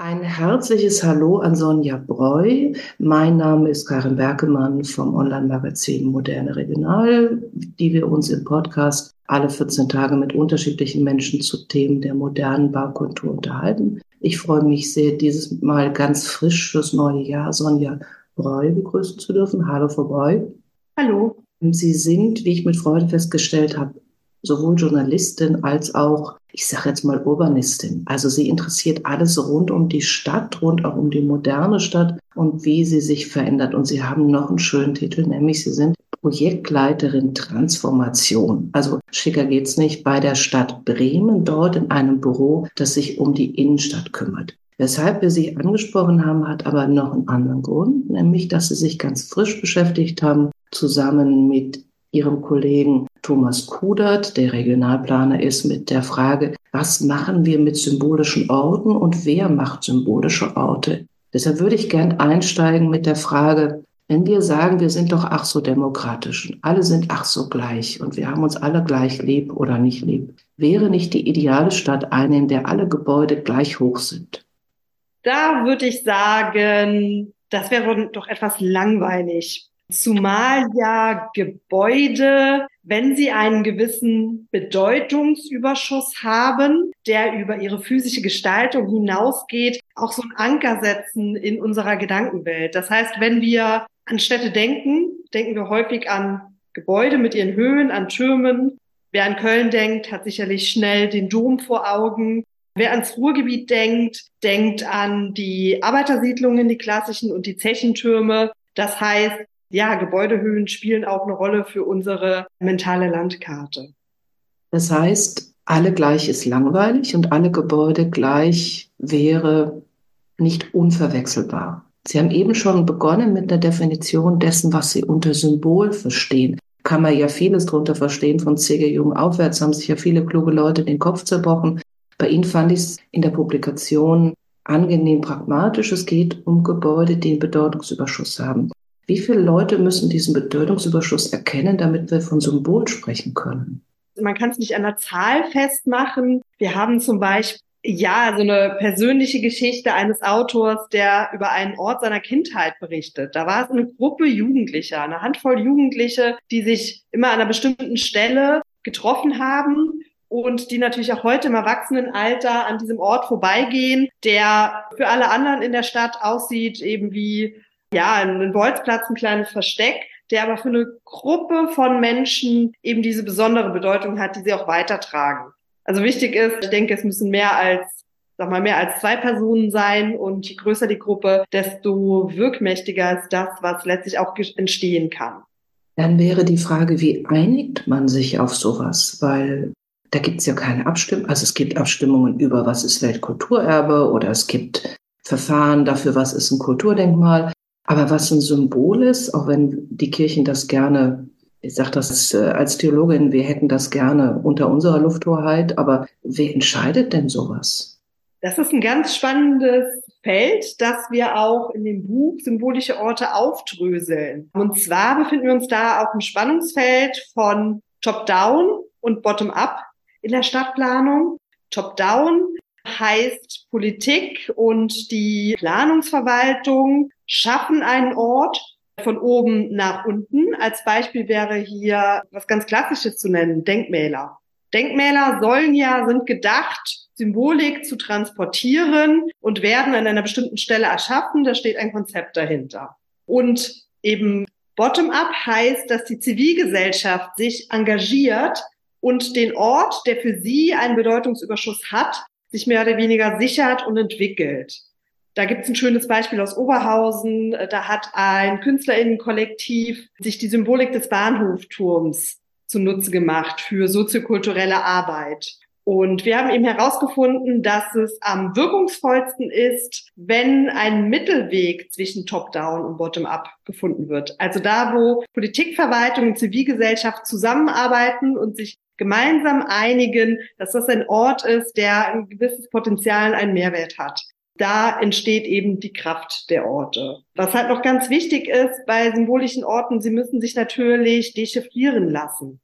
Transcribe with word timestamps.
Ein 0.00 0.22
herzliches 0.22 1.02
Hallo 1.02 1.38
an 1.38 1.56
Sonja 1.56 1.96
Breu. 1.96 2.72
Mein 3.00 3.36
Name 3.36 3.68
ist 3.68 3.84
Karin 3.84 4.14
Berkemann 4.14 4.84
vom 4.84 5.16
Online-Magazin 5.16 6.06
Moderne 6.06 6.54
Regional, 6.54 7.42
die 7.52 7.92
wir 7.92 8.08
uns 8.08 8.30
im 8.30 8.44
Podcast 8.44 9.16
alle 9.26 9.50
14 9.50 9.88
Tage 9.88 10.14
mit 10.14 10.36
unterschiedlichen 10.36 11.02
Menschen 11.02 11.40
zu 11.40 11.66
Themen 11.66 12.00
der 12.00 12.14
modernen 12.14 12.70
Baukultur 12.70 13.32
unterhalten. 13.32 14.00
Ich 14.20 14.38
freue 14.38 14.62
mich 14.62 14.94
sehr, 14.94 15.16
dieses 15.16 15.60
Mal 15.62 15.92
ganz 15.92 16.28
frisch 16.28 16.70
fürs 16.70 16.92
neue 16.92 17.22
Jahr 17.22 17.52
Sonja 17.52 17.98
Breu 18.36 18.70
begrüßen 18.70 19.18
zu 19.18 19.32
dürfen. 19.32 19.66
Hallo, 19.66 19.88
Frau 19.88 20.04
Breu. 20.04 20.42
Hallo. 20.96 21.42
Sie 21.60 21.92
sind, 21.92 22.44
wie 22.44 22.52
ich 22.52 22.64
mit 22.64 22.76
Freude 22.76 23.08
festgestellt 23.08 23.76
habe, 23.76 23.94
sowohl 24.42 24.76
Journalistin 24.76 25.64
als 25.64 25.94
auch, 25.94 26.36
ich 26.52 26.66
sage 26.66 26.88
jetzt 26.88 27.04
mal 27.04 27.22
Urbanistin. 27.24 28.02
Also 28.06 28.28
sie 28.28 28.48
interessiert 28.48 29.04
alles 29.04 29.38
rund 29.38 29.70
um 29.70 29.88
die 29.88 30.02
Stadt, 30.02 30.60
rund 30.62 30.84
auch 30.84 30.96
um 30.96 31.10
die 31.10 31.22
moderne 31.22 31.80
Stadt 31.80 32.18
und 32.34 32.64
wie 32.64 32.84
sie 32.84 33.00
sich 33.00 33.28
verändert. 33.28 33.74
Und 33.74 33.86
sie 33.86 34.02
haben 34.02 34.26
noch 34.26 34.48
einen 34.48 34.58
schönen 34.58 34.94
Titel, 34.94 35.26
nämlich 35.26 35.62
sie 35.64 35.72
sind 35.72 35.94
Projektleiterin 36.20 37.34
Transformation. 37.34 38.70
Also 38.72 38.98
schicker 39.12 39.44
geht's 39.44 39.76
nicht 39.76 40.02
bei 40.02 40.20
der 40.20 40.34
Stadt 40.34 40.84
Bremen, 40.84 41.44
dort 41.44 41.76
in 41.76 41.90
einem 41.90 42.20
Büro, 42.20 42.66
das 42.74 42.94
sich 42.94 43.18
um 43.18 43.34
die 43.34 43.54
Innenstadt 43.54 44.12
kümmert. 44.12 44.56
Weshalb 44.78 45.22
wir 45.22 45.30
sie 45.30 45.56
angesprochen 45.56 46.24
haben, 46.24 46.46
hat 46.46 46.66
aber 46.66 46.86
noch 46.86 47.12
einen 47.12 47.28
anderen 47.28 47.62
Grund, 47.62 48.10
nämlich 48.10 48.48
dass 48.48 48.68
sie 48.68 48.76
sich 48.76 48.98
ganz 48.98 49.24
frisch 49.24 49.60
beschäftigt 49.60 50.22
haben, 50.22 50.50
zusammen 50.70 51.48
mit 51.48 51.84
ihrem 52.12 52.42
Kollegen 52.42 53.07
Thomas 53.28 53.66
Kudert, 53.66 54.38
der 54.38 54.54
Regionalplaner 54.54 55.42
ist, 55.42 55.66
mit 55.66 55.90
der 55.90 56.02
Frage, 56.02 56.54
was 56.72 57.02
machen 57.02 57.44
wir 57.44 57.58
mit 57.58 57.76
symbolischen 57.76 58.48
Orten 58.48 58.90
und 58.90 59.26
wer 59.26 59.50
macht 59.50 59.84
symbolische 59.84 60.56
Orte? 60.56 61.04
Deshalb 61.34 61.60
würde 61.60 61.74
ich 61.74 61.90
gern 61.90 62.20
einsteigen 62.20 62.88
mit 62.88 63.04
der 63.04 63.16
Frage, 63.16 63.84
wenn 64.08 64.26
wir 64.26 64.40
sagen, 64.40 64.80
wir 64.80 64.88
sind 64.88 65.12
doch 65.12 65.26
ach 65.26 65.44
so 65.44 65.60
demokratisch 65.60 66.48
und 66.48 66.58
alle 66.62 66.82
sind 66.82 67.08
ach 67.10 67.26
so 67.26 67.50
gleich 67.50 68.00
und 68.00 68.16
wir 68.16 68.30
haben 68.30 68.42
uns 68.42 68.56
alle 68.56 68.82
gleich 68.82 69.20
lieb 69.20 69.52
oder 69.54 69.76
nicht 69.76 70.06
lieb, 70.06 70.32
wäre 70.56 70.88
nicht 70.88 71.12
die 71.12 71.28
ideale 71.28 71.70
Stadt 71.70 72.10
eine, 72.10 72.38
in 72.38 72.48
der 72.48 72.66
alle 72.66 72.88
Gebäude 72.88 73.42
gleich 73.42 73.78
hoch 73.78 73.98
sind? 73.98 74.46
Da 75.22 75.66
würde 75.66 75.84
ich 75.84 76.02
sagen, 76.02 77.34
das 77.50 77.70
wäre 77.70 78.08
doch 78.10 78.26
etwas 78.26 78.58
langweilig. 78.58 79.68
Zumal 79.90 80.66
ja 80.74 81.30
Gebäude, 81.34 82.66
wenn 82.88 83.16
sie 83.16 83.30
einen 83.30 83.64
gewissen 83.64 84.48
Bedeutungsüberschuss 84.50 86.22
haben, 86.22 86.90
der 87.06 87.38
über 87.38 87.60
ihre 87.60 87.80
physische 87.80 88.22
Gestaltung 88.22 88.88
hinausgeht, 88.88 89.80
auch 89.94 90.12
so 90.12 90.22
einen 90.22 90.32
Anker 90.36 90.80
setzen 90.82 91.36
in 91.36 91.60
unserer 91.60 91.96
Gedankenwelt. 91.96 92.74
Das 92.74 92.88
heißt, 92.88 93.20
wenn 93.20 93.42
wir 93.42 93.86
an 94.06 94.18
Städte 94.18 94.50
denken, 94.50 95.10
denken 95.34 95.54
wir 95.54 95.68
häufig 95.68 96.08
an 96.08 96.40
Gebäude 96.72 97.18
mit 97.18 97.34
ihren 97.34 97.54
Höhen, 97.54 97.90
an 97.90 98.08
Türmen. 98.08 98.78
Wer 99.12 99.24
an 99.24 99.36
Köln 99.36 99.70
denkt, 99.70 100.10
hat 100.10 100.24
sicherlich 100.24 100.70
schnell 100.70 101.10
den 101.10 101.28
Dom 101.28 101.58
vor 101.58 101.92
Augen. 101.92 102.44
Wer 102.74 102.92
ans 102.92 103.18
Ruhrgebiet 103.18 103.68
denkt, 103.68 104.24
denkt 104.42 104.82
an 104.84 105.34
die 105.34 105.82
Arbeitersiedlungen, 105.82 106.68
die 106.68 106.78
klassischen 106.78 107.32
und 107.32 107.44
die 107.44 107.56
Zechentürme. 107.58 108.52
Das 108.74 108.98
heißt, 108.98 109.44
ja, 109.70 109.94
Gebäudehöhen 109.96 110.68
spielen 110.68 111.04
auch 111.04 111.24
eine 111.24 111.34
Rolle 111.34 111.64
für 111.64 111.84
unsere 111.84 112.46
mentale 112.58 113.08
Landkarte. 113.08 113.92
Das 114.70 114.90
heißt, 114.90 115.54
alle 115.64 115.92
gleich 115.92 116.28
ist 116.28 116.46
langweilig 116.46 117.14
und 117.14 117.32
alle 117.32 117.50
Gebäude 117.50 118.08
gleich 118.08 118.90
wäre 118.98 119.82
nicht 120.38 120.74
unverwechselbar. 120.74 121.84
Sie 122.06 122.18
haben 122.18 122.30
eben 122.30 122.54
schon 122.54 122.86
begonnen 122.86 123.34
mit 123.34 123.52
einer 123.52 123.60
Definition 123.60 124.38
dessen, 124.38 124.72
was 124.72 124.92
Sie 124.92 125.04
unter 125.04 125.34
Symbol 125.34 125.92
verstehen. 125.92 126.58
Kann 126.84 127.02
man 127.02 127.16
ja 127.18 127.28
vieles 127.28 127.66
darunter 127.66 127.94
verstehen. 127.94 128.40
Von 128.40 128.56
C.G. 128.56 128.90
Jung 128.90 129.12
aufwärts 129.12 129.60
haben 129.60 129.74
sich 129.74 129.88
ja 129.88 129.96
viele 129.96 130.24
kluge 130.24 130.52
Leute 130.52 130.84
den 130.84 130.98
Kopf 130.98 131.24
zerbrochen. 131.24 131.82
Bei 132.16 132.28
Ihnen 132.28 132.44
fand 132.44 132.72
ich 132.72 132.78
es 132.78 132.96
in 133.10 133.20
der 133.20 133.30
Publikation 133.30 134.32
angenehm 134.64 135.20
pragmatisch. 135.20 135.92
Es 135.92 136.06
geht 136.06 136.46
um 136.46 136.64
Gebäude, 136.64 137.18
die 137.18 137.32
einen 137.32 137.40
Bedeutungsüberschuss 137.40 138.38
haben. 138.40 138.70
Wie 139.08 139.18
viele 139.18 139.40
Leute 139.40 139.78
müssen 139.78 140.10
diesen 140.10 140.34
Bedeutungsüberschuss 140.34 141.32
erkennen, 141.32 141.78
damit 141.78 142.10
wir 142.10 142.20
von 142.20 142.40
Symbol 142.40 142.86
sprechen 142.88 143.32
können? 143.32 143.82
Man 144.20 144.34
kann 144.34 144.50
es 144.50 144.58
nicht 144.58 144.76
an 144.76 144.82
der 144.82 144.98
Zahl 144.98 145.44
festmachen. 145.50 146.42
Wir 146.58 146.74
haben 146.74 147.00
zum 147.00 147.18
Beispiel 147.18 147.62
ja, 147.82 148.34
so 148.36 148.42
eine 148.42 148.76
persönliche 148.78 149.40
Geschichte 149.40 149.94
eines 149.94 150.20
Autors, 150.20 150.88
der 150.90 151.30
über 151.32 151.50
einen 151.52 151.78
Ort 151.78 152.02
seiner 152.02 152.20
Kindheit 152.20 152.74
berichtet. 152.80 153.34
Da 153.34 153.46
war 153.46 153.64
es 153.64 153.70
eine 153.70 153.86
Gruppe 153.86 154.26
Jugendlicher, 154.26 155.00
eine 155.00 155.22
Handvoll 155.22 155.58
Jugendliche, 155.58 156.36
die 156.50 156.62
sich 156.62 157.04
immer 157.10 157.28
an 157.28 157.34
einer 157.34 157.46
bestimmten 157.46 157.96
Stelle 157.96 158.60
getroffen 158.82 159.38
haben 159.38 160.02
und 160.28 160.70
die 160.70 160.78
natürlich 160.78 161.14
auch 161.14 161.22
heute 161.22 161.48
im 161.48 161.54
Erwachsenenalter 161.54 162.66
an 162.66 162.76
diesem 162.76 162.98
Ort 162.98 163.24
vorbeigehen, 163.24 164.08
der 164.24 164.84
für 164.96 165.06
alle 165.06 165.30
anderen 165.30 165.62
in 165.62 165.72
der 165.72 165.82
Stadt 165.82 166.18
aussieht, 166.20 166.82
eben 166.82 167.12
wie 167.12 167.54
ja, 167.92 168.14
ein 168.14 168.52
Bolzplatz, 168.52 169.08
ein 169.08 169.14
kleines 169.14 169.50
Versteck, 169.50 169.96
der 170.30 170.44
aber 170.44 170.58
für 170.58 170.68
eine 170.68 170.86
Gruppe 171.04 171.68
von 171.74 172.00
Menschen 172.00 172.74
eben 172.82 173.02
diese 173.02 173.22
besondere 173.22 173.70
Bedeutung 173.70 174.18
hat, 174.18 174.36
die 174.36 174.42
sie 174.42 174.52
auch 174.52 174.68
weitertragen. 174.68 175.52
Also 175.84 176.02
wichtig 176.02 176.34
ist, 176.34 176.56
ich 176.62 176.70
denke, 176.70 176.94
es 176.94 177.04
müssen 177.04 177.30
mehr 177.30 177.56
als 177.56 177.98
sag 178.38 178.50
mal, 178.50 178.62
mehr 178.62 178.76
als 178.76 179.00
zwei 179.00 179.16
Personen 179.16 179.70
sein 179.70 180.16
und 180.16 180.48
je 180.48 180.54
größer 180.54 180.86
die 180.86 180.98
Gruppe, 180.98 181.44
desto 181.52 182.30
wirkmächtiger 182.32 183.18
ist 183.18 183.32
das, 183.32 183.48
was 183.60 183.84
letztlich 183.84 184.18
auch 184.18 184.34
entstehen 184.56 185.10
kann. 185.10 185.42
Dann 185.96 186.18
wäre 186.18 186.44
die 186.44 186.58
Frage, 186.58 187.00
wie 187.00 187.26
einigt 187.26 187.88
man 187.88 188.06
sich 188.06 188.38
auf 188.38 188.54
sowas? 188.54 189.18
Weil 189.20 189.72
da 190.12 190.20
gibt 190.20 190.38
es 190.38 190.46
ja 190.46 190.54
keine 190.54 190.86
Abstimmung. 190.86 191.26
Also 191.26 191.42
es 191.42 191.54
gibt 191.54 191.76
Abstimmungen 191.76 192.38
über, 192.38 192.64
was 192.64 192.84
ist 192.84 193.02
Weltkulturerbe 193.02 194.10
oder 194.12 194.30
es 194.30 194.46
gibt 194.46 194.96
Verfahren 195.24 195.84
dafür, 195.84 196.14
was 196.14 196.32
ist 196.32 196.52
ein 196.52 196.60
Kulturdenkmal. 196.60 197.52
Aber 197.88 198.10
was 198.10 198.30
ein 198.30 198.42
Symbol 198.42 199.02
ist, 199.02 199.32
auch 199.32 199.46
wenn 199.46 199.88
die 199.88 200.10
Kirchen 200.10 200.44
das 200.44 200.68
gerne, 200.68 201.26
ich 201.62 201.74
sage 201.74 201.92
das 201.92 202.34
äh, 202.34 202.50
als 202.50 202.76
Theologin, 202.76 203.32
wir 203.32 203.44
hätten 203.44 203.66
das 203.66 203.90
gerne 203.90 204.40
unter 204.42 204.68
unserer 204.68 204.98
Lufthoheit, 204.98 205.78
aber 205.78 206.06
wer 206.22 206.52
entscheidet 206.52 207.14
denn 207.14 207.30
sowas? 207.30 207.98
Das 208.42 208.58
ist 208.58 208.74
ein 208.74 208.82
ganz 208.82 209.16
spannendes 209.16 209.86
Feld, 210.22 210.78
das 210.82 210.96
wir 211.10 211.38
auch 211.38 211.70
in 211.70 211.84
dem 211.84 212.06
Buch 212.06 212.36
Symbolische 212.44 212.98
Orte 212.98 213.34
aufdröseln. 213.34 214.50
Und 214.52 214.78
zwar 214.78 215.24
befinden 215.24 215.46
wir 215.46 215.54
uns 215.54 215.68
da 215.68 216.02
auch 216.04 216.12
im 216.12 216.20
Spannungsfeld 216.20 217.16
von 217.32 217.80
Top-Down 218.02 218.80
und 219.00 219.22
Bottom-Up 219.22 219.80
in 220.20 220.32
der 220.32 220.42
Stadtplanung. 220.42 221.38
Top-Down 221.70 222.57
heißt 222.88 223.66
Politik 223.70 224.52
und 224.56 225.10
die 225.10 225.56
Planungsverwaltung 225.58 227.10
schaffen 227.26 227.82
einen 227.82 228.14
Ort 228.14 228.58
von 229.02 229.18
oben 229.18 229.74
nach 229.74 230.04
unten. 230.04 230.54
Als 230.54 230.84
Beispiel 230.84 231.28
wäre 231.28 231.56
hier 231.56 232.22
was 232.30 232.46
ganz 232.46 232.66
Klassisches 232.66 233.18
zu 233.18 233.28
nennen, 233.28 233.64
Denkmäler. 233.64 234.38
Denkmäler 234.74 235.38
sollen 235.40 235.74
ja, 235.74 236.06
sind 236.06 236.26
gedacht, 236.26 237.08
Symbolik 237.14 237.84
zu 237.84 237.96
transportieren 237.96 239.24
und 239.40 239.62
werden 239.62 239.94
an 239.94 240.06
einer 240.06 240.22
bestimmten 240.22 240.56
Stelle 240.56 240.86
erschaffen. 240.86 241.44
Da 241.44 241.54
steht 241.54 241.76
ein 241.76 241.92
Konzept 241.92 242.36
dahinter. 242.36 242.96
Und 243.26 243.74
eben 244.02 244.46
Bottom-up 244.76 245.32
heißt, 245.46 245.90
dass 245.90 246.04
die 246.04 246.20
Zivilgesellschaft 246.20 247.36
sich 247.36 247.68
engagiert 247.70 248.62
und 249.00 249.34
den 249.34 249.56
Ort, 249.56 250.02
der 250.06 250.16
für 250.18 250.40
sie 250.40 250.74
einen 250.74 250.96
Bedeutungsüberschuss 250.96 251.90
hat, 251.90 252.24
sich 252.50 252.66
mehr 252.66 252.82
oder 252.82 252.96
weniger 252.96 253.38
sichert 253.38 253.86
und 253.86 253.96
entwickelt. 253.96 254.80
Da 255.34 255.44
gibt 255.44 255.62
es 255.62 255.68
ein 255.68 255.76
schönes 255.76 256.08
Beispiel 256.08 256.40
aus 256.40 256.56
Oberhausen. 256.56 257.52
Da 257.70 257.86
hat 257.86 258.08
ein 258.12 258.60
Künstlerinnenkollektiv 258.60 260.08
sich 260.18 260.38
die 260.38 260.48
Symbolik 260.48 260.92
des 260.92 261.08
Bahnhofturms 261.08 262.40
zunutze 262.66 263.10
gemacht 263.10 263.60
für 263.60 263.88
soziokulturelle 263.88 264.82
Arbeit. 264.84 265.56
Und 265.84 266.26
wir 266.26 266.36
haben 266.36 266.50
eben 266.50 266.66
herausgefunden, 266.66 267.62
dass 267.62 267.94
es 267.94 268.18
am 268.20 268.54
wirkungsvollsten 268.54 269.50
ist, 269.50 270.10
wenn 270.16 270.68
ein 270.68 271.08
Mittelweg 271.08 271.90
zwischen 271.94 272.26
Top-Down 272.26 272.84
und 272.84 272.98
Bottom-up 272.98 273.48
gefunden 273.64 274.10
wird. 274.10 274.38
Also 274.38 274.60
da, 274.60 274.92
wo 274.94 275.24
Politikverwaltung 275.32 276.28
und 276.28 276.38
Zivilgesellschaft 276.38 277.26
zusammenarbeiten 277.26 278.36
und 278.36 278.54
sich 278.54 278.76
gemeinsam 278.98 279.64
einigen, 279.66 280.40
dass 280.58 280.72
das 280.72 280.88
ein 280.88 281.08
Ort 281.08 281.44
ist, 281.46 281.78
der 281.78 282.12
ein 282.12 282.28
gewisses 282.28 282.68
Potenzial, 282.68 283.34
einen 283.34 283.54
Mehrwert 283.54 283.96
hat. 283.96 284.20
Da 284.56 285.00
entsteht 285.00 285.44
eben 285.46 285.80
die 285.80 285.92
Kraft 285.92 286.50
der 286.50 286.66
Orte. 286.66 287.20
Was 287.36 287.54
halt 287.54 287.68
noch 287.68 287.80
ganz 287.80 288.10
wichtig 288.10 288.48
ist 288.48 288.84
bei 288.86 289.10
symbolischen 289.12 289.64
Orten, 289.64 290.00
sie 290.00 290.10
müssen 290.10 290.40
sich 290.40 290.54
natürlich 290.56 291.32
dechiffrieren 291.32 292.10
lassen. 292.10 292.60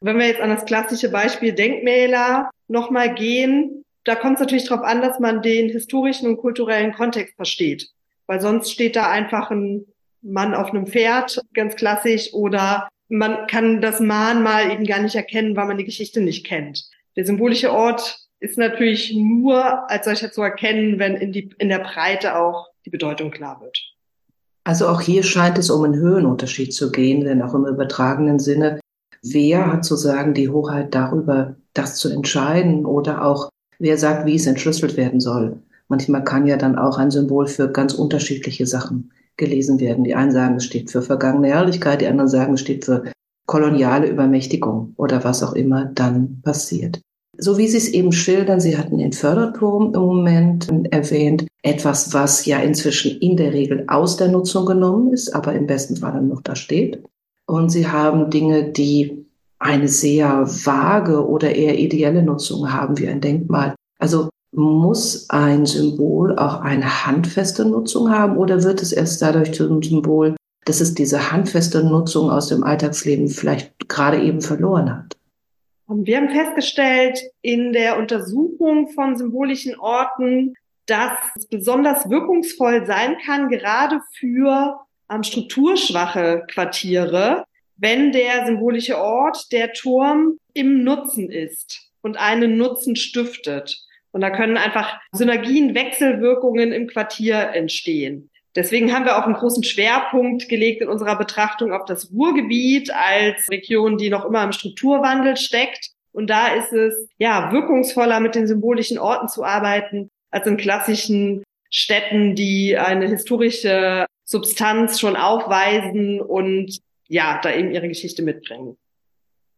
Wenn 0.00 0.18
wir 0.18 0.26
jetzt 0.26 0.40
an 0.40 0.50
das 0.50 0.64
klassische 0.66 1.10
Beispiel 1.10 1.52
Denkmäler 1.52 2.50
nochmal 2.68 3.14
gehen, 3.14 3.84
Da 4.06 4.14
kommt 4.14 4.34
es 4.34 4.40
natürlich 4.40 4.68
darauf 4.68 4.84
an, 4.84 5.02
dass 5.02 5.18
man 5.18 5.42
den 5.42 5.68
historischen 5.68 6.28
und 6.28 6.36
kulturellen 6.36 6.92
Kontext 6.92 7.34
versteht. 7.34 7.88
Weil 8.26 8.40
sonst 8.40 8.70
steht 8.70 8.94
da 8.94 9.10
einfach 9.10 9.50
ein 9.50 9.84
Mann 10.22 10.54
auf 10.54 10.70
einem 10.70 10.86
Pferd, 10.86 11.40
ganz 11.54 11.74
klassisch, 11.74 12.32
oder 12.32 12.88
man 13.08 13.46
kann 13.46 13.80
das 13.80 14.00
Mahnmal 14.00 14.70
eben 14.70 14.84
gar 14.84 15.00
nicht 15.00 15.14
erkennen, 15.14 15.56
weil 15.56 15.66
man 15.66 15.78
die 15.78 15.84
Geschichte 15.84 16.20
nicht 16.20 16.46
kennt. 16.46 16.88
Der 17.16 17.24
symbolische 17.24 17.72
Ort 17.72 18.18
ist 18.40 18.58
natürlich 18.58 19.14
nur 19.14 19.90
als 19.90 20.04
solcher 20.04 20.32
zu 20.32 20.42
erkennen, 20.42 20.98
wenn 20.98 21.14
in, 21.14 21.32
die, 21.32 21.50
in 21.58 21.68
der 21.68 21.78
Breite 21.78 22.36
auch 22.36 22.68
die 22.84 22.90
Bedeutung 22.90 23.30
klar 23.30 23.60
wird. 23.60 23.78
Also 24.64 24.88
auch 24.88 25.00
hier 25.00 25.22
scheint 25.22 25.58
es 25.58 25.70
um 25.70 25.84
einen 25.84 25.94
Höhenunterschied 25.94 26.74
zu 26.74 26.90
gehen, 26.90 27.24
denn 27.24 27.40
auch 27.40 27.54
im 27.54 27.66
übertragenen 27.66 28.38
Sinne, 28.38 28.80
wer 29.22 29.72
hat 29.72 29.84
sozusagen 29.84 30.34
die 30.34 30.48
Hoheit 30.48 30.94
darüber, 30.94 31.56
das 31.72 31.96
zu 31.96 32.10
entscheiden 32.10 32.84
oder 32.84 33.24
auch 33.24 33.48
wer 33.78 33.96
sagt, 33.96 34.26
wie 34.26 34.34
es 34.34 34.46
entschlüsselt 34.46 34.96
werden 34.96 35.20
soll. 35.20 35.60
Manchmal 35.88 36.24
kann 36.24 36.46
ja 36.46 36.56
dann 36.56 36.76
auch 36.76 36.98
ein 36.98 37.12
Symbol 37.12 37.46
für 37.46 37.70
ganz 37.70 37.94
unterschiedliche 37.94 38.66
Sachen 38.66 39.12
gelesen 39.36 39.80
werden. 39.80 40.04
Die 40.04 40.14
einen 40.14 40.32
sagen, 40.32 40.56
es 40.56 40.64
steht 40.64 40.90
für 40.90 41.02
vergangene 41.02 41.48
Herrlichkeit, 41.48 42.00
die 42.00 42.06
anderen 42.06 42.28
sagen, 42.28 42.54
es 42.54 42.60
steht 42.60 42.84
für 42.84 43.04
koloniale 43.46 44.08
Übermächtigung 44.08 44.94
oder 44.96 45.24
was 45.24 45.42
auch 45.42 45.52
immer 45.52 45.84
dann 45.86 46.40
passiert. 46.42 47.00
So 47.38 47.58
wie 47.58 47.68
Sie 47.68 47.76
es 47.76 47.88
eben 47.88 48.12
schildern, 48.12 48.60
Sie 48.60 48.78
hatten 48.78 48.98
den 48.98 49.12
Förderturm 49.12 49.92
im 49.94 50.00
Moment 50.00 50.68
erwähnt, 50.90 51.46
etwas, 51.62 52.14
was 52.14 52.46
ja 52.46 52.58
inzwischen 52.58 53.18
in 53.20 53.36
der 53.36 53.52
Regel 53.52 53.84
aus 53.88 54.16
der 54.16 54.28
Nutzung 54.28 54.64
genommen 54.64 55.12
ist, 55.12 55.34
aber 55.34 55.52
im 55.52 55.66
besten 55.66 55.96
Fall 55.96 56.22
noch 56.22 56.40
da 56.40 56.56
steht. 56.56 57.02
Und 57.46 57.68
Sie 57.68 57.86
haben 57.86 58.30
Dinge, 58.30 58.72
die 58.72 59.26
eine 59.58 59.88
sehr 59.88 60.46
vage 60.46 61.26
oder 61.26 61.54
eher 61.54 61.78
ideelle 61.78 62.22
Nutzung 62.22 62.72
haben, 62.72 62.98
wie 62.98 63.08
ein 63.08 63.20
Denkmal. 63.20 63.74
Also 63.98 64.28
muss 64.56 65.28
ein 65.28 65.66
Symbol 65.66 66.38
auch 66.38 66.60
eine 66.62 67.06
handfeste 67.06 67.64
Nutzung 67.64 68.10
haben 68.10 68.38
oder 68.38 68.64
wird 68.64 68.82
es 68.82 68.92
erst 68.92 69.20
dadurch 69.20 69.52
zum 69.52 69.82
Symbol, 69.82 70.34
dass 70.64 70.80
es 70.80 70.94
diese 70.94 71.30
handfeste 71.30 71.84
Nutzung 71.84 72.30
aus 72.30 72.48
dem 72.48 72.64
Alltagsleben 72.64 73.28
vielleicht 73.28 73.88
gerade 73.88 74.20
eben 74.20 74.40
verloren 74.40 74.90
hat? 74.90 75.16
Wir 75.88 76.16
haben 76.16 76.30
festgestellt 76.30 77.20
in 77.42 77.72
der 77.72 77.98
Untersuchung 77.98 78.88
von 78.88 79.16
symbolischen 79.16 79.78
Orten, 79.78 80.54
dass 80.86 81.12
es 81.36 81.46
besonders 81.46 82.08
wirkungsvoll 82.08 82.86
sein 82.86 83.16
kann, 83.24 83.48
gerade 83.50 84.00
für 84.18 84.80
ähm, 85.10 85.22
strukturschwache 85.22 86.44
Quartiere, 86.50 87.44
wenn 87.76 88.10
der 88.10 88.46
symbolische 88.46 88.98
Ort, 88.98 89.52
der 89.52 89.72
Turm 89.72 90.38
im 90.54 90.82
Nutzen 90.82 91.30
ist 91.30 91.90
und 92.02 92.16
einen 92.16 92.56
Nutzen 92.56 92.96
stiftet. 92.96 93.85
Und 94.16 94.22
da 94.22 94.30
können 94.30 94.56
einfach 94.56 94.98
Synergien, 95.12 95.74
Wechselwirkungen 95.74 96.72
im 96.72 96.86
Quartier 96.86 97.50
entstehen. 97.52 98.30
Deswegen 98.54 98.94
haben 98.94 99.04
wir 99.04 99.18
auch 99.18 99.24
einen 99.24 99.34
großen 99.34 99.62
Schwerpunkt 99.62 100.48
gelegt 100.48 100.80
in 100.80 100.88
unserer 100.88 101.18
Betrachtung 101.18 101.74
auf 101.74 101.84
das 101.84 102.10
Ruhrgebiet 102.10 102.90
als 102.94 103.46
Region, 103.50 103.98
die 103.98 104.08
noch 104.08 104.24
immer 104.24 104.42
im 104.42 104.52
Strukturwandel 104.52 105.36
steckt. 105.36 105.90
Und 106.12 106.30
da 106.30 106.54
ist 106.54 106.72
es 106.72 107.10
ja 107.18 107.52
wirkungsvoller, 107.52 108.20
mit 108.20 108.34
den 108.34 108.46
symbolischen 108.46 108.98
Orten 108.98 109.28
zu 109.28 109.44
arbeiten, 109.44 110.08
als 110.30 110.46
in 110.46 110.56
klassischen 110.56 111.42
Städten, 111.68 112.34
die 112.34 112.78
eine 112.78 113.08
historische 113.08 114.06
Substanz 114.24 114.98
schon 114.98 115.16
aufweisen 115.16 116.22
und 116.22 116.78
ja, 117.06 117.38
da 117.42 117.54
eben 117.54 117.70
ihre 117.70 117.88
Geschichte 117.88 118.22
mitbringen. 118.22 118.78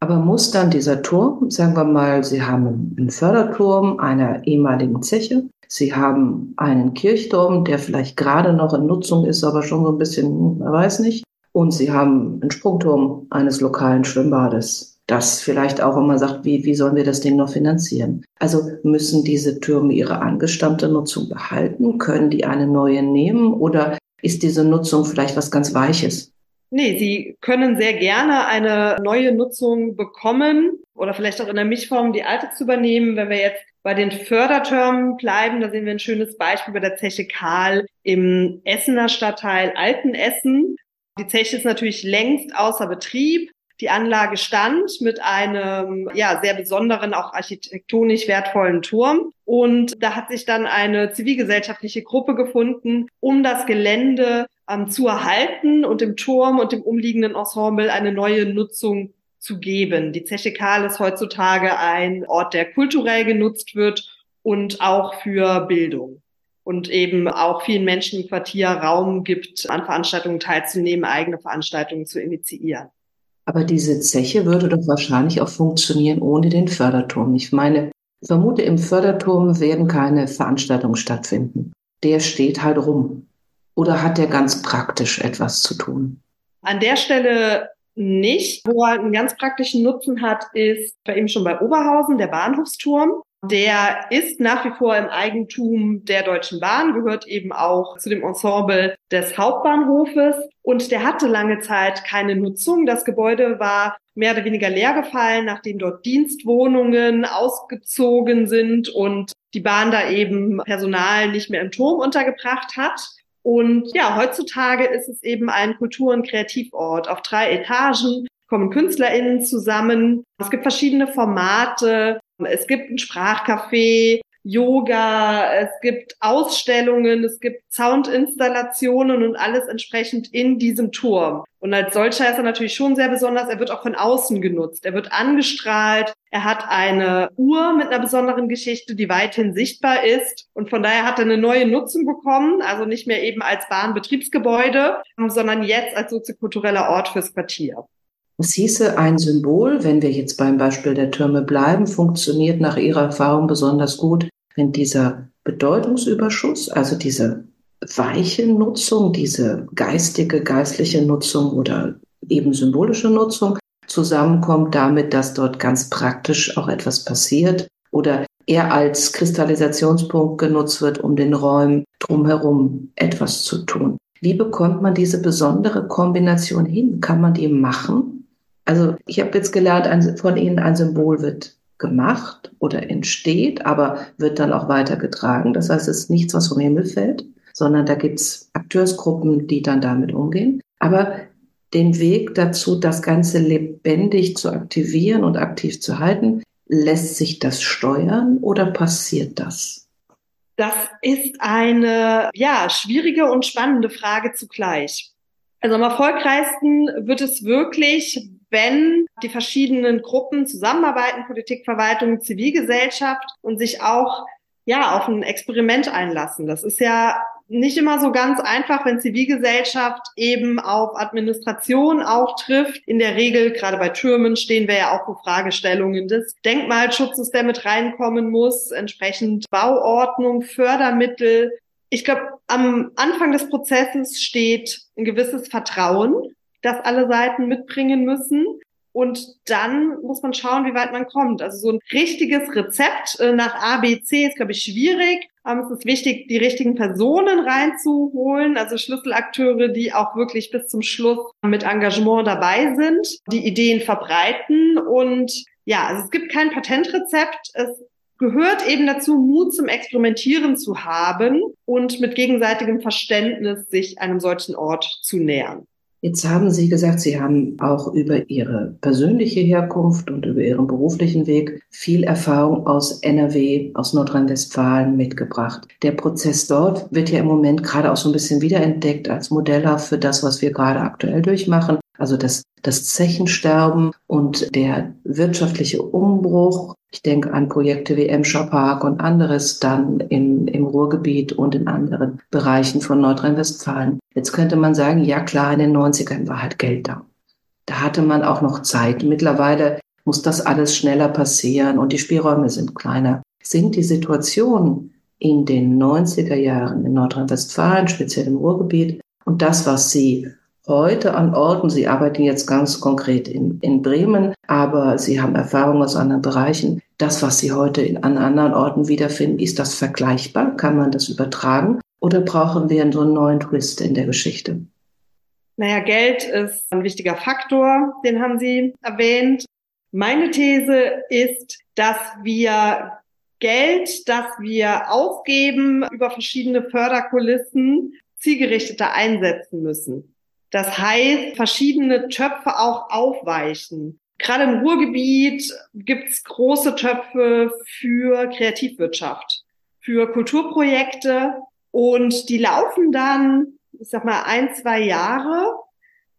Aber 0.01 0.17
muss 0.17 0.51
dann 0.53 0.71
dieser 0.71 1.03
Turm, 1.03 1.51
sagen 1.51 1.77
wir 1.77 1.85
mal, 1.85 2.23
Sie 2.23 2.43
haben 2.43 2.95
einen 2.97 3.11
Förderturm 3.11 3.99
einer 3.99 4.47
ehemaligen 4.47 5.03
Zeche, 5.03 5.49
Sie 5.67 5.95
haben 5.95 6.55
einen 6.57 6.95
Kirchturm, 6.95 7.65
der 7.65 7.79
vielleicht 7.79 8.17
gerade 8.17 8.53
noch 8.55 8.73
in 8.73 8.87
Nutzung 8.87 9.27
ist, 9.27 9.45
aber 9.45 9.63
schon 9.63 9.85
so 9.85 9.93
ein 9.93 9.99
bisschen, 9.99 10.59
man 10.59 10.73
weiß 10.73 11.01
nicht, 11.01 11.25
und 11.53 11.73
Sie 11.73 11.91
haben 11.91 12.39
einen 12.41 12.51
Sprungturm 12.51 13.27
eines 13.31 13.61
lokalen 13.61 14.05
Schwimmbades, 14.05 14.99
das 15.09 15.41
vielleicht 15.41 15.83
auch 15.83 15.97
immer 15.97 16.19
sagt, 16.19 16.45
wie, 16.45 16.65
wie 16.65 16.75
sollen 16.75 16.97
wir 16.97 17.05
das 17.05 17.21
Ding 17.21 17.37
noch 17.37 17.51
finanzieren? 17.51 18.25
Also 18.39 18.63
müssen 18.83 19.25
diese 19.25 19.59
Türme 19.59 19.93
ihre 19.95 20.21
angestammte 20.21 20.89
Nutzung 20.89 21.29
behalten? 21.29 21.99
Können 21.99 22.31
die 22.31 22.45
eine 22.45 22.67
neue 22.67 23.03
nehmen? 23.03 23.53
Oder 23.53 23.99
ist 24.23 24.43
diese 24.43 24.65
Nutzung 24.65 25.05
vielleicht 25.05 25.37
was 25.37 25.51
ganz 25.51 25.75
Weiches? 25.75 26.31
Nee, 26.71 26.99
Sie 26.99 27.37
können 27.41 27.79
sehr 27.79 27.95
gerne 27.95 28.47
eine 28.47 28.97
neue 29.03 29.33
Nutzung 29.33 29.97
bekommen 29.97 30.79
oder 30.95 31.15
vielleicht 31.15 31.41
auch 31.41 31.49
in 31.49 31.57
der 31.57 31.65
Mischform 31.65 32.13
die 32.13 32.25
alte 32.25 32.51
zu 32.57 32.65
übernehmen. 32.65 33.17
Wenn 33.17 33.31
wir 33.31 33.39
jetzt 33.39 33.65
bei 33.83 33.95
den 33.95 34.11
Fördertürmen 34.11 35.17
bleiben, 35.17 35.61
da 35.61 35.71
sehen 35.71 35.87
wir 35.87 35.93
ein 35.93 35.99
schönes 35.99 36.37
Beispiel 36.37 36.75
bei 36.75 36.81
der 36.81 36.97
Zeche 36.97 37.27
Karl 37.27 37.87
im 38.03 38.61
Essener 38.65 39.09
Stadtteil 39.09 39.73
Altenessen. 39.77 40.77
Die 41.19 41.27
Zeche 41.27 41.57
ist 41.57 41.65
natürlich 41.65 42.03
längst 42.03 42.55
außer 42.55 42.87
Betrieb. 42.87 43.51
Die 43.81 43.91
Anlage 43.91 44.37
stand 44.37 44.91
mit 45.01 45.23
einem 45.23 46.11
ja 46.13 46.41
sehr 46.43 46.55
besonderen, 46.55 47.15
auch 47.15 47.33
architektonisch 47.33 48.29
wertvollen 48.29 48.83
Turm. 48.83 49.33
Und 49.45 50.03
da 50.03 50.17
hat 50.17 50.29
sich 50.29 50.45
dann 50.45 50.67
eine 50.67 51.13
zivilgesellschaftliche 51.13 52.03
Gruppe 52.03 52.35
gefunden, 52.35 53.07
um 53.21 53.43
das 53.43 53.67
Gelände 53.67 54.47
ähm, 54.69 54.89
zu 54.89 55.07
erhalten 55.07 55.85
und 55.85 56.01
dem 56.01 56.17
Turm 56.17 56.59
und 56.59 56.73
dem 56.73 56.83
umliegenden 56.83 57.35
Ensemble 57.35 57.93
eine 57.93 58.13
neue 58.13 58.47
Nutzung 58.47 59.15
zu 59.39 59.59
geben. 59.59 60.13
Die 60.13 60.25
Zeche 60.25 60.53
Karl 60.53 60.85
ist 60.85 60.99
heutzutage 60.99 61.79
ein 61.79 62.27
Ort, 62.27 62.55
der 62.55 62.73
kulturell 62.73 63.25
genutzt 63.25 63.75
wird 63.75 64.09
und 64.43 64.81
auch 64.81 65.15
für 65.23 65.67
Bildung 65.67 66.23
und 66.65 66.91
eben 66.91 67.29
auch 67.29 67.63
vielen 67.63 67.85
Menschen 67.85 68.21
im 68.21 68.29
Quartier 68.29 68.69
Raum 68.69 69.25
gibt, 69.25 69.71
an 69.71 69.87
Veranstaltungen 69.87 70.39
teilzunehmen, 70.39 71.07
eigene 71.07 71.39
Veranstaltungen 71.39 72.05
zu 72.05 72.21
initiieren. 72.21 72.89
Aber 73.47 73.65
diese 73.65 74.01
Zeche 74.01 74.45
würde 74.45 74.69
doch 74.69 74.87
wahrscheinlich 74.87 75.41
auch 75.41 75.49
funktionieren 75.49 76.21
ohne 76.21 76.51
den 76.51 76.69
Förderturm. 76.69 77.35
Ich 77.35 77.53
meine, 77.53 77.91
ich 78.21 78.29
vermute, 78.29 78.61
im 78.61 78.77
Förderturm 78.77 79.59
werden 79.61 79.89
keine 79.89 80.29
Veranstaltungen 80.29 80.97
stattfinden. 80.97 81.73
Der 82.03 82.21
steht 82.21 82.63
halt 82.63 82.77
rum. 82.77 83.28
Oder 83.79 84.03
hat 84.03 84.19
der 84.19 84.27
ganz 84.27 84.61
praktisch 84.61 85.21
etwas 85.21 85.63
zu 85.63 85.79
tun? 85.79 86.21
An 86.63 86.81
der 86.81 86.97
Stelle 86.97 87.71
nicht. 87.95 88.67
Wo 88.67 88.85
er 88.85 88.95
einen 88.95 89.13
ganz 89.13 89.37
praktischen 89.37 89.85
Nutzen 89.85 90.21
hat, 90.21 90.47
ist 90.53 90.97
bei 91.05 91.17
eben 91.17 91.29
schon 91.29 91.45
bei 91.45 91.61
Oberhausen 91.61 92.19
der 92.19 92.27
Bahnhofsturm. 92.27 93.23
Der 93.45 94.11
ist 94.11 94.41
nach 94.41 94.65
wie 94.65 94.77
vor 94.77 94.97
im 94.97 95.07
Eigentum 95.07 96.05
der 96.05 96.25
Deutschen 96.25 96.59
Bahn, 96.59 96.93
gehört 96.93 97.29
eben 97.29 97.53
auch 97.53 97.97
zu 97.99 98.09
dem 98.09 98.25
Ensemble 98.25 98.97
des 99.13 99.39
Hauptbahnhofes 99.39 100.35
und 100.63 100.91
der 100.91 101.05
hatte 101.05 101.29
lange 101.29 101.61
Zeit 101.61 102.03
keine 102.03 102.35
Nutzung. 102.35 102.85
Das 102.85 103.05
Gebäude 103.05 103.61
war 103.61 103.97
mehr 104.17 104.33
oder 104.33 104.45
weniger 104.45 104.71
leer 104.71 104.93
gefallen, 104.95 105.45
nachdem 105.45 105.79
dort 105.79 106.05
Dienstwohnungen 106.05 107.25
ausgezogen 107.25 108.49
sind 108.49 108.89
und 108.89 109.31
die 109.55 109.61
Bahn 109.61 109.93
da 109.93 110.11
eben 110.11 110.61
Personal 110.65 111.31
nicht 111.31 111.49
mehr 111.49 111.61
im 111.61 111.71
Turm 111.71 112.01
untergebracht 112.01 112.77
hat. 112.77 113.01
Und 113.49 113.95
ja, 113.95 114.15
heutzutage 114.15 114.85
ist 114.85 115.09
es 115.09 115.23
eben 115.23 115.49
ein 115.49 115.79
Kultur- 115.79 116.13
und 116.13 116.29
Kreativort. 116.29 117.09
Auf 117.09 117.23
drei 117.23 117.51
Etagen 117.53 118.27
kommen 118.47 118.69
KünstlerInnen 118.69 119.43
zusammen. 119.43 120.23
Es 120.39 120.51
gibt 120.51 120.65
verschiedene 120.65 121.07
Formate. 121.07 122.21
Es 122.45 122.67
gibt 122.67 122.91
ein 122.91 122.99
Sprachcafé, 122.99 124.21
Yoga, 124.43 125.53
es 125.55 125.71
gibt 125.83 126.17
Ausstellungen, 126.21 127.25
es 127.25 127.41
gibt 127.41 127.71
Soundinstallationen 127.73 129.23
und 129.23 129.37
alles 129.37 129.67
entsprechend 129.69 130.33
in 130.33 130.59
diesem 130.59 130.93
Turm. 130.93 131.45
Und 131.61 131.75
als 131.75 131.93
solcher 131.93 132.31
ist 132.31 132.37
er 132.37 132.45
natürlich 132.45 132.75
schon 132.75 132.95
sehr 132.95 133.09
besonders. 133.09 133.49
Er 133.49 133.59
wird 133.59 133.71
auch 133.71 133.83
von 133.83 133.97
außen 133.97 134.41
genutzt. 134.41 134.87
Er 134.87 134.95
wird 134.95 135.13
angestrahlt. 135.13 136.13
Er 136.31 136.45
hat 136.45 136.65
eine 136.69 137.31
Uhr 137.37 137.73
mit 137.75 137.89
einer 137.89 137.99
besonderen 137.99 138.49
Geschichte, 138.49 138.95
die 138.95 139.09
weithin 139.09 139.55
sichtbar 139.55 140.05
ist. 140.05 140.49
Und 140.55 140.71
von 140.71 140.83
daher 140.83 141.05
hat 141.05 141.19
er 141.19 141.25
eine 141.25 141.37
neue 141.37 141.67
Nutzung 141.67 142.07
bekommen. 142.07 142.63
Also 142.63 142.85
nicht 142.85 143.09
mehr 143.09 143.23
eben 143.25 143.43
als 143.43 143.69
Bahnbetriebsgebäude, 143.69 145.03
sondern 145.27 145.65
jetzt 145.65 145.97
als 145.97 146.11
soziokultureller 146.11 146.91
Ort 146.91 147.09
fürs 147.09 147.35
Quartier. 147.35 147.87
Es 148.41 148.53
hieße, 148.53 148.97
ein 148.97 149.19
Symbol, 149.19 149.83
wenn 149.83 150.01
wir 150.01 150.13
jetzt 150.13 150.37
beim 150.37 150.59
Beispiel 150.59 150.95
der 150.95 151.11
Türme 151.11 151.43
bleiben, 151.43 151.89
funktioniert 151.89 152.61
nach 152.61 152.77
Ihrer 152.77 153.03
Erfahrung 153.03 153.49
besonders 153.49 153.97
gut, 153.97 154.29
wenn 154.55 154.71
dieser 154.71 155.29
Bedeutungsüberschuss, 155.43 156.69
also 156.69 156.97
diese 156.97 157.45
weiche 157.97 158.47
Nutzung, 158.47 159.13
diese 159.13 159.67
geistige, 159.75 160.43
geistliche 160.43 161.03
Nutzung 161.03 161.53
oder 161.53 161.97
eben 162.29 162.55
symbolische 162.55 163.11
Nutzung 163.11 163.59
zusammenkommt 163.89 164.73
damit, 164.73 165.15
dass 165.15 165.35
dort 165.35 165.59
ganz 165.59 165.91
praktisch 165.91 166.57
auch 166.57 166.69
etwas 166.69 167.05
passiert 167.05 167.67
oder 167.91 168.25
er 168.47 168.73
als 168.73 169.13
Kristallisationspunkt 169.13 170.39
genutzt 170.39 170.81
wird, 170.81 170.99
um 170.99 171.17
den 171.17 171.35
Räumen 171.35 171.85
drumherum 171.99 172.93
etwas 172.95 173.43
zu 173.43 173.65
tun. 173.65 173.99
Wie 174.21 174.35
bekommt 174.35 174.81
man 174.83 174.95
diese 174.95 175.21
besondere 175.21 175.89
Kombination 175.89 176.67
hin? 176.67 177.01
Kann 177.01 177.21
man 177.21 177.35
die 177.35 177.49
machen? 177.49 178.18
Also 178.69 178.97
ich 179.07 179.19
habe 179.19 179.31
jetzt 179.33 179.53
gelernt, 179.53 179.87
ein, 179.87 180.19
von 180.19 180.37
Ihnen 180.37 180.59
ein 180.59 180.77
Symbol 180.77 181.23
wird 181.23 181.57
gemacht 181.79 182.53
oder 182.59 182.91
entsteht, 182.91 183.65
aber 183.65 184.07
wird 184.19 184.39
dann 184.39 184.53
auch 184.53 184.69
weitergetragen. 184.69 185.55
Das 185.55 185.71
heißt, 185.71 185.89
es 185.89 186.01
ist 186.01 186.11
nichts, 186.11 186.35
was 186.35 186.49
vom 186.49 186.59
Himmel 186.59 186.85
fällt, 186.85 187.25
sondern 187.55 187.87
da 187.87 187.95
gibt's 187.95 188.51
Akteursgruppen, 188.53 189.47
die 189.47 189.63
dann 189.63 189.81
damit 189.81 190.13
umgehen. 190.13 190.61
Aber 190.81 191.15
den 191.73 191.99
Weg 191.99 192.35
dazu, 192.35 192.77
das 192.77 193.01
Ganze 193.01 193.39
lebendig 193.39 194.37
zu 194.37 194.51
aktivieren 194.51 195.25
und 195.25 195.39
aktiv 195.39 195.81
zu 195.81 195.99
halten, 195.99 196.43
lässt 196.67 197.17
sich 197.17 197.39
das 197.39 197.63
steuern 197.63 198.37
oder 198.43 198.67
passiert 198.67 199.41
das? 199.41 199.89
Das 200.57 200.75
ist 201.01 201.37
eine, 201.39 202.29
ja, 202.35 202.69
schwierige 202.69 203.31
und 203.31 203.47
spannende 203.47 203.89
Frage 203.89 204.33
zugleich. 204.35 205.13
Also 205.61 205.77
am 205.77 205.83
erfolgreichsten 205.83 207.07
wird 207.07 207.23
es 207.23 207.45
wirklich, 207.45 208.29
wenn 208.51 209.07
die 209.23 209.29
verschiedenen 209.29 210.03
Gruppen 210.03 210.47
zusammenarbeiten, 210.47 211.27
Politik, 211.27 211.65
Verwaltung, 211.65 212.21
Zivilgesellschaft 212.21 213.29
und 213.43 213.59
sich 213.59 213.83
auch 213.83 214.27
ja 214.65 214.97
auf 214.97 215.09
ein 215.09 215.23
Experiment 215.23 215.93
einlassen. 215.93 216.47
Das 216.47 216.63
ist 216.63 216.81
ja 216.81 217.23
nicht 217.49 217.79
immer 217.79 218.01
so 218.01 218.13
ganz 218.13 218.41
einfach, 218.41 218.85
wenn 218.85 219.01
Zivilgesellschaft 219.01 220.03
eben 220.17 220.61
auf 220.61 220.97
Administration 220.97 222.03
auch 222.03 222.37
trifft. 222.37 222.87
In 222.87 222.99
der 222.99 223.17
Regel, 223.17 223.53
gerade 223.53 223.79
bei 223.79 223.89
Türmen, 223.89 224.37
stehen 224.37 224.69
wir 224.69 224.77
ja 224.77 224.93
auch 224.93 225.07
vor 225.07 225.21
Fragestellungen 225.25 226.09
des 226.09 226.35
Denkmalschutzes, 226.45 227.31
der 227.31 227.45
mit 227.45 227.65
reinkommen 227.65 228.31
muss, 228.31 228.71
entsprechend 228.71 229.47
Bauordnung, 229.51 230.43
Fördermittel. 230.43 231.59
Ich 231.89 232.05
glaube, 232.05 232.39
am 232.47 232.91
Anfang 232.97 233.33
des 233.33 233.49
Prozesses 233.49 234.23
steht 234.23 234.83
ein 234.99 235.07
gewisses 235.07 235.49
Vertrauen, 235.49 236.35
das 236.63 236.77
alle 236.85 237.09
Seiten 237.09 237.47
mitbringen 237.47 238.05
müssen. 238.05 238.45
Und 238.93 239.37
dann 239.47 240.01
muss 240.03 240.23
man 240.23 240.35
schauen, 240.35 240.65
wie 240.65 240.75
weit 240.75 240.93
man 240.93 241.07
kommt. 241.07 241.41
Also 241.41 241.59
so 241.59 241.71
ein 241.71 241.79
richtiges 241.93 242.55
Rezept 242.57 243.21
äh, 243.21 243.33
nach 243.33 243.55
A, 243.55 243.77
B, 243.79 244.01
C 244.01 244.27
ist, 244.27 244.37
glaube 244.37 244.53
ich, 244.53 244.63
schwierig. 244.63 245.29
Es 245.45 245.71
ist 245.71 245.85
wichtig, 245.87 246.29
die 246.29 246.37
richtigen 246.37 246.75
Personen 246.75 247.41
reinzuholen, 247.41 248.57
also 248.57 248.77
Schlüsselakteure, 248.77 249.69
die 249.69 249.95
auch 249.95 250.17
wirklich 250.17 250.51
bis 250.51 250.69
zum 250.69 250.83
Schluss 250.83 251.31
mit 251.43 251.63
Engagement 251.63 252.27
dabei 252.27 252.75
sind, 252.75 253.19
die 253.31 253.47
Ideen 253.47 253.81
verbreiten. 253.81 254.79
Und 254.79 255.45
ja, 255.65 255.87
also 255.87 256.05
es 256.05 256.11
gibt 256.11 256.33
kein 256.33 256.51
Patentrezept. 256.51 257.51
Es 257.55 257.69
gehört 258.19 258.67
eben 258.67 258.87
dazu, 258.87 259.15
Mut 259.15 259.55
zum 259.55 259.69
Experimentieren 259.69 260.57
zu 260.57 260.85
haben 260.85 261.43
und 261.65 262.01
mit 262.01 262.15
gegenseitigem 262.15 262.81
Verständnis 262.81 263.69
sich 263.71 264.01
einem 264.01 264.21
solchen 264.21 264.57
Ort 264.57 264.85
zu 265.03 265.19
nähern. 265.19 265.67
Jetzt 266.01 266.29
haben 266.29 266.51
Sie 266.51 266.69
gesagt, 266.69 267.01
Sie 267.01 267.21
haben 267.21 267.57
auch 267.59 267.93
über 267.93 268.31
Ihre 268.31 268.77
persönliche 268.81 269.41
Herkunft 269.41 270.11
und 270.11 270.25
über 270.27 270.41
Ihren 270.41 270.69
beruflichen 270.69 271.27
Weg 271.27 271.61
viel 271.71 272.05
Erfahrung 272.05 272.69
aus 272.69 273.01
NRW, 273.01 273.73
aus 273.75 273.95
Nordrhein-Westfalen 273.95 274.97
mitgebracht. 274.97 275.67
Der 275.83 275.93
Prozess 275.93 276.47
dort 276.47 276.87
wird 276.93 277.11
ja 277.11 277.19
im 277.19 277.27
Moment 277.27 277.65
gerade 277.65 277.91
auch 277.91 277.97
so 277.97 278.09
ein 278.09 278.13
bisschen 278.13 278.41
wiederentdeckt 278.43 279.09
als 279.09 279.31
Modeller 279.31 279.79
für 279.79 279.99
das, 279.99 280.23
was 280.23 280.41
wir 280.41 280.53
gerade 280.53 280.81
aktuell 280.81 281.21
durchmachen. 281.21 281.79
Also 281.99 282.17
das, 282.17 282.45
das 282.63 282.85
Zechensterben 282.85 283.91
und 284.07 284.55
der 284.55 284.95
wirtschaftliche 285.03 285.83
Umbruch. 285.83 286.75
Ich 286.91 287.03
denke 287.03 287.33
an 287.33 287.49
Projekte 287.49 287.97
wie 287.97 288.07
Emscher 288.07 288.47
Park 288.47 288.83
und 288.83 289.01
anderes 289.01 289.61
dann 289.61 290.01
im, 290.01 290.49
im 290.49 290.65
Ruhrgebiet 290.67 291.33
und 291.33 291.55
in 291.55 291.69
anderen 291.69 292.21
Bereichen 292.31 292.81
von 292.81 293.01
Nordrhein-Westfalen. 293.01 293.99
Jetzt 294.15 294.33
könnte 294.33 294.57
man 294.57 294.75
sagen, 294.75 295.05
ja 295.05 295.21
klar, 295.21 295.53
in 295.53 295.59
den 295.59 295.77
90ern 295.77 296.27
war 296.29 296.43
halt 296.43 296.59
Geld 296.59 296.89
da. 296.89 297.05
Da 297.67 297.83
hatte 297.83 298.01
man 298.01 298.23
auch 298.23 298.41
noch 298.41 298.63
Zeit. 298.63 299.03
Mittlerweile 299.03 299.81
muss 300.05 300.23
das 300.23 300.41
alles 300.41 300.75
schneller 300.75 301.09
passieren 301.09 301.79
und 301.79 301.93
die 301.93 301.99
Spielräume 301.99 302.49
sind 302.49 302.75
kleiner. 302.75 303.23
Sind 303.43 303.77
die 303.77 303.83
Situationen 303.83 304.95
in 305.19 305.45
den 305.45 305.83
90er 305.83 306.37
Jahren 306.37 306.87
in 306.87 306.95
Nordrhein-Westfalen, 306.95 307.89
speziell 307.89 308.27
im 308.27 308.37
Ruhrgebiet, 308.37 309.01
und 309.27 309.43
das, 309.43 309.67
was 309.67 309.91
Sie 309.91 310.27
heute 310.69 311.15
an 311.15 311.35
Orten. 311.35 311.71
Sie 311.71 311.89
arbeiten 311.89 312.23
jetzt 312.23 312.47
ganz 312.47 312.81
konkret 312.81 313.27
in, 313.27 313.59
in 313.63 313.83
Bremen, 313.83 314.35
aber 314.47 314.99
Sie 314.99 315.21
haben 315.21 315.35
Erfahrung 315.35 315.83
aus 315.83 315.97
anderen 315.97 316.23
Bereichen. 316.23 316.83
Das, 316.99 317.23
was 317.23 317.39
Sie 317.39 317.53
heute 317.53 317.83
in, 317.83 318.05
an 318.05 318.19
anderen 318.19 318.55
Orten 318.55 318.89
wiederfinden, 318.89 319.39
ist 319.39 319.59
das 319.59 319.75
vergleichbar? 319.75 320.57
Kann 320.57 320.77
man 320.77 320.91
das 320.91 321.09
übertragen? 321.09 321.81
Oder 322.01 322.21
brauchen 322.21 322.71
wir 322.71 322.91
so 322.93 323.01
einen 323.01 323.15
neuen 323.15 323.41
Twist 323.41 323.81
in 323.81 323.95
der 323.95 324.07
Geschichte? 324.07 324.61
Naja, 325.57 325.81
Geld 325.81 326.23
ist 326.23 326.71
ein 326.71 326.85
wichtiger 326.85 327.17
Faktor, 327.17 327.95
den 328.05 328.21
haben 328.21 328.39
Sie 328.39 328.75
erwähnt. 328.83 329.45
Meine 329.91 330.31
These 330.31 331.03
ist, 331.09 331.59
dass 331.75 331.97
wir 332.23 332.93
Geld, 333.41 334.09
das 334.09 334.27
wir 334.41 334.91
ausgeben 334.91 335.85
über 335.91 336.11
verschiedene 336.11 336.63
Förderkulissen, 336.63 337.95
zielgerichteter 338.19 338.93
einsetzen 338.93 339.63
müssen. 339.63 340.15
Das 340.51 340.79
heißt, 340.79 341.37
verschiedene 341.37 342.09
Töpfe 342.09 342.59
auch 342.59 342.91
aufweichen. 342.91 344.01
Gerade 344.19 344.45
im 344.45 344.61
Ruhrgebiet 344.61 345.53
gibt's 345.75 346.25
große 346.25 346.75
Töpfe 346.75 347.53
für 347.67 348.29
Kreativwirtschaft, 348.31 349.45
für 349.81 350.11
Kulturprojekte 350.13 351.35
und 351.71 352.29
die 352.29 352.39
laufen 352.39 352.91
dann, 352.91 353.59
ich 353.79 353.91
sag 353.91 354.05
mal, 354.05 354.23
ein, 354.25 354.55
zwei 354.55 354.81
Jahre 354.81 355.55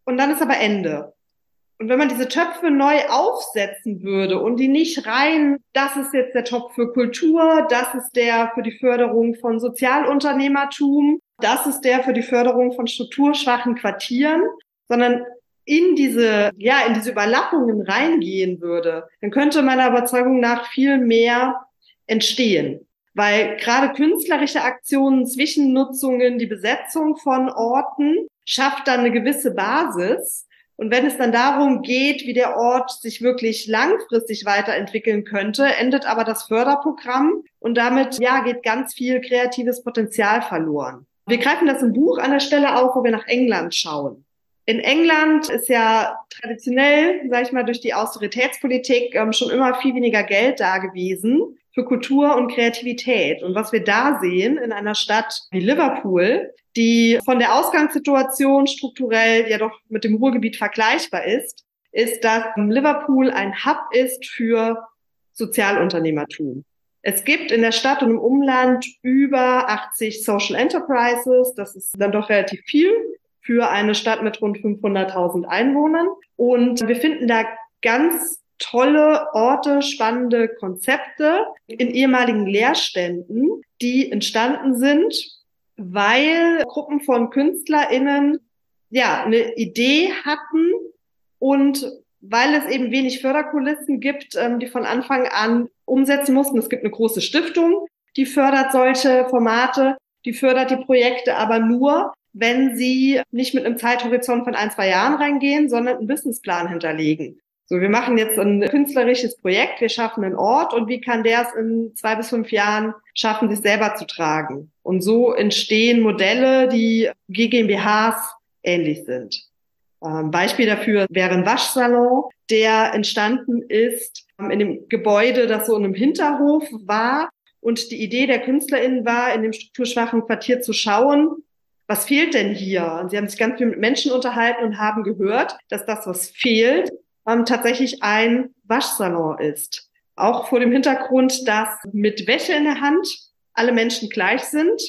und 0.04 0.16
dann 0.16 0.30
ist 0.30 0.40
aber 0.40 0.56
Ende. 0.56 1.12
Und 1.78 1.88
wenn 1.88 1.98
man 1.98 2.10
diese 2.10 2.28
Töpfe 2.28 2.70
neu 2.70 3.06
aufsetzen 3.08 4.02
würde 4.02 4.38
und 4.38 4.58
die 4.58 4.68
nicht 4.68 5.06
rein, 5.06 5.58
das 5.72 5.96
ist 5.96 6.12
jetzt 6.12 6.34
der 6.34 6.44
Topf 6.44 6.74
für 6.74 6.92
Kultur, 6.92 7.66
das 7.70 7.94
ist 7.94 8.12
der 8.12 8.50
für 8.54 8.62
die 8.62 8.78
Förderung 8.78 9.34
von 9.34 9.58
Sozialunternehmertum, 9.58 11.20
das 11.40 11.66
ist 11.66 11.82
der 11.82 12.02
für 12.02 12.12
die 12.12 12.22
Förderung 12.22 12.72
von 12.72 12.86
strukturschwachen 12.86 13.74
Quartieren, 13.74 14.42
sondern 14.88 15.24
in 15.64 15.94
diese, 15.94 16.50
ja, 16.56 16.80
in 16.86 16.94
diese 16.94 17.12
Überlappungen 17.12 17.82
reingehen 17.82 18.60
würde, 18.60 19.08
dann 19.20 19.30
könnte 19.30 19.62
meiner 19.62 19.88
Überzeugung 19.88 20.40
nach 20.40 20.66
viel 20.66 20.98
mehr 20.98 21.64
entstehen. 22.06 22.86
Weil 23.14 23.56
gerade 23.56 23.92
künstlerische 23.92 24.62
Aktionen, 24.62 25.26
Zwischennutzungen, 25.26 26.38
die 26.38 26.46
Besetzung 26.46 27.16
von 27.16 27.50
Orten 27.50 28.26
schafft 28.44 28.88
dann 28.88 29.00
eine 29.00 29.12
gewisse 29.12 29.52
Basis. 29.52 30.46
Und 30.76 30.90
wenn 30.90 31.06
es 31.06 31.18
dann 31.18 31.30
darum 31.30 31.82
geht, 31.82 32.22
wie 32.22 32.32
der 32.32 32.56
Ort 32.56 32.90
sich 32.90 33.20
wirklich 33.20 33.66
langfristig 33.66 34.46
weiterentwickeln 34.46 35.24
könnte, 35.24 35.66
endet 35.66 36.06
aber 36.06 36.24
das 36.24 36.44
Förderprogramm 36.44 37.42
und 37.58 37.76
damit, 37.76 38.18
ja, 38.18 38.42
geht 38.42 38.62
ganz 38.62 38.94
viel 38.94 39.20
kreatives 39.20 39.82
Potenzial 39.84 40.40
verloren. 40.42 41.06
Wir 41.30 41.38
greifen 41.38 41.68
das 41.68 41.80
im 41.80 41.92
Buch 41.92 42.18
an 42.18 42.32
der 42.32 42.40
Stelle 42.40 42.76
auf, 42.76 42.96
wo 42.96 43.04
wir 43.04 43.12
nach 43.12 43.28
England 43.28 43.72
schauen. 43.74 44.24
In 44.66 44.80
England 44.80 45.48
ist 45.48 45.68
ja 45.68 46.18
traditionell, 46.28 47.20
sage 47.30 47.42
ich 47.44 47.52
mal, 47.52 47.64
durch 47.64 47.80
die 47.80 47.94
Austeritätspolitik 47.94 49.14
ähm, 49.14 49.32
schon 49.32 49.50
immer 49.50 49.74
viel 49.80 49.94
weniger 49.94 50.24
Geld 50.24 50.58
da 50.58 50.78
gewesen 50.78 51.56
für 51.72 51.84
Kultur 51.84 52.36
und 52.36 52.52
Kreativität. 52.52 53.42
Und 53.44 53.54
was 53.54 53.72
wir 53.72 53.84
da 53.84 54.18
sehen 54.20 54.58
in 54.58 54.72
einer 54.72 54.96
Stadt 54.96 55.40
wie 55.52 55.60
Liverpool, 55.60 56.52
die 56.76 57.20
von 57.24 57.38
der 57.38 57.54
Ausgangssituation 57.54 58.66
strukturell 58.66 59.48
ja 59.48 59.58
doch 59.58 59.72
mit 59.88 60.02
dem 60.02 60.16
Ruhrgebiet 60.16 60.56
vergleichbar 60.56 61.24
ist, 61.24 61.64
ist, 61.92 62.24
dass 62.24 62.44
Liverpool 62.56 63.30
ein 63.30 63.54
Hub 63.64 63.78
ist 63.92 64.26
für 64.26 64.84
Sozialunternehmertum. 65.32 66.64
Es 67.02 67.24
gibt 67.24 67.50
in 67.50 67.62
der 67.62 67.72
Stadt 67.72 68.02
und 68.02 68.10
im 68.10 68.18
Umland 68.18 68.86
über 69.02 69.68
80 69.68 70.24
Social 70.24 70.56
Enterprises. 70.56 71.54
Das 71.54 71.74
ist 71.74 71.94
dann 71.98 72.12
doch 72.12 72.28
relativ 72.28 72.60
viel 72.66 72.90
für 73.40 73.70
eine 73.70 73.94
Stadt 73.94 74.22
mit 74.22 74.40
rund 74.42 74.58
500.000 74.58 75.44
Einwohnern. 75.44 76.08
Und 76.36 76.86
wir 76.86 76.96
finden 76.96 77.26
da 77.26 77.44
ganz 77.82 78.40
tolle 78.58 79.26
Orte, 79.32 79.80
spannende 79.80 80.48
Konzepte 80.48 81.46
in 81.66 81.88
ehemaligen 81.90 82.46
Leerständen, 82.46 83.62
die 83.80 84.12
entstanden 84.12 84.76
sind, 84.76 85.14
weil 85.76 86.62
Gruppen 86.66 87.00
von 87.00 87.30
KünstlerInnen 87.30 88.38
ja 88.90 89.24
eine 89.24 89.54
Idee 89.54 90.12
hatten 90.24 90.72
und 91.38 91.90
weil 92.20 92.54
es 92.54 92.66
eben 92.66 92.90
wenig 92.90 93.20
Förderkulissen 93.20 94.00
gibt, 94.00 94.36
ähm, 94.36 94.58
die 94.58 94.66
von 94.66 94.84
Anfang 94.84 95.26
an 95.26 95.68
umsetzen 95.84 96.34
mussten. 96.34 96.58
Es 96.58 96.68
gibt 96.68 96.82
eine 96.84 96.92
große 96.92 97.20
Stiftung, 97.20 97.86
die 98.16 98.26
fördert 98.26 98.72
solche 98.72 99.26
Formate, 99.28 99.96
die 100.24 100.32
fördert 100.32 100.70
die 100.70 100.84
Projekte 100.84 101.36
aber 101.36 101.58
nur, 101.58 102.12
wenn 102.32 102.76
sie 102.76 103.20
nicht 103.30 103.54
mit 103.54 103.64
einem 103.64 103.78
Zeithorizont 103.78 104.44
von 104.44 104.54
ein, 104.54 104.70
zwei 104.70 104.88
Jahren 104.88 105.14
reingehen, 105.14 105.68
sondern 105.68 105.98
einen 105.98 106.06
Businessplan 106.06 106.68
hinterlegen. 106.68 107.40
So, 107.66 107.80
wir 107.80 107.88
machen 107.88 108.18
jetzt 108.18 108.36
ein 108.36 108.62
künstlerisches 108.62 109.38
Projekt, 109.38 109.80
wir 109.80 109.88
schaffen 109.88 110.24
einen 110.24 110.34
Ort 110.34 110.74
und 110.74 110.88
wie 110.88 111.00
kann 111.00 111.22
der 111.22 111.42
es 111.42 111.54
in 111.54 111.94
zwei 111.94 112.16
bis 112.16 112.28
fünf 112.28 112.50
Jahren 112.50 112.94
schaffen, 113.14 113.48
sich 113.48 113.60
selber 113.60 113.94
zu 113.94 114.06
tragen? 114.06 114.72
Und 114.82 115.02
so 115.02 115.32
entstehen 115.32 116.00
Modelle, 116.00 116.66
die 116.66 117.10
GmbHs 117.28 118.16
ähnlich 118.64 119.04
sind. 119.04 119.49
Ähm, 120.04 120.30
Beispiel 120.30 120.66
dafür 120.66 121.06
wäre 121.10 121.34
ein 121.34 121.46
Waschsalon, 121.46 122.24
der 122.48 122.94
entstanden 122.94 123.62
ist 123.62 124.26
ähm, 124.38 124.50
in 124.50 124.58
dem 124.58 124.88
Gebäude, 124.88 125.46
das 125.46 125.66
so 125.66 125.76
in 125.76 125.84
einem 125.84 125.94
Hinterhof 125.94 126.64
war. 126.84 127.30
Und 127.60 127.90
die 127.90 128.02
Idee 128.02 128.26
der 128.26 128.40
KünstlerInnen 128.40 129.04
war, 129.04 129.34
in 129.34 129.42
dem 129.42 129.52
strukturschwachen 129.52 130.24
Quartier 130.26 130.62
zu 130.62 130.72
schauen, 130.72 131.44
was 131.86 132.06
fehlt 132.06 132.34
denn 132.34 132.54
hier? 132.54 133.00
Und 133.00 133.10
sie 133.10 133.16
haben 133.16 133.28
sich 133.28 133.38
ganz 133.38 133.58
viel 133.58 133.66
mit 133.66 133.80
Menschen 133.80 134.12
unterhalten 134.12 134.64
und 134.64 134.78
haben 134.78 135.02
gehört, 135.02 135.58
dass 135.68 135.84
das, 135.84 136.06
was 136.06 136.30
fehlt, 136.30 136.90
ähm, 137.28 137.44
tatsächlich 137.44 138.02
ein 138.02 138.54
Waschsalon 138.64 139.38
ist. 139.38 139.90
Auch 140.16 140.48
vor 140.48 140.60
dem 140.60 140.72
Hintergrund, 140.72 141.46
dass 141.48 141.68
mit 141.92 142.26
Wäsche 142.26 142.52
in 142.52 142.64
der 142.64 142.80
Hand 142.80 143.08
alle 143.54 143.72
Menschen 143.72 144.08
gleich 144.08 144.44
sind 144.44 144.80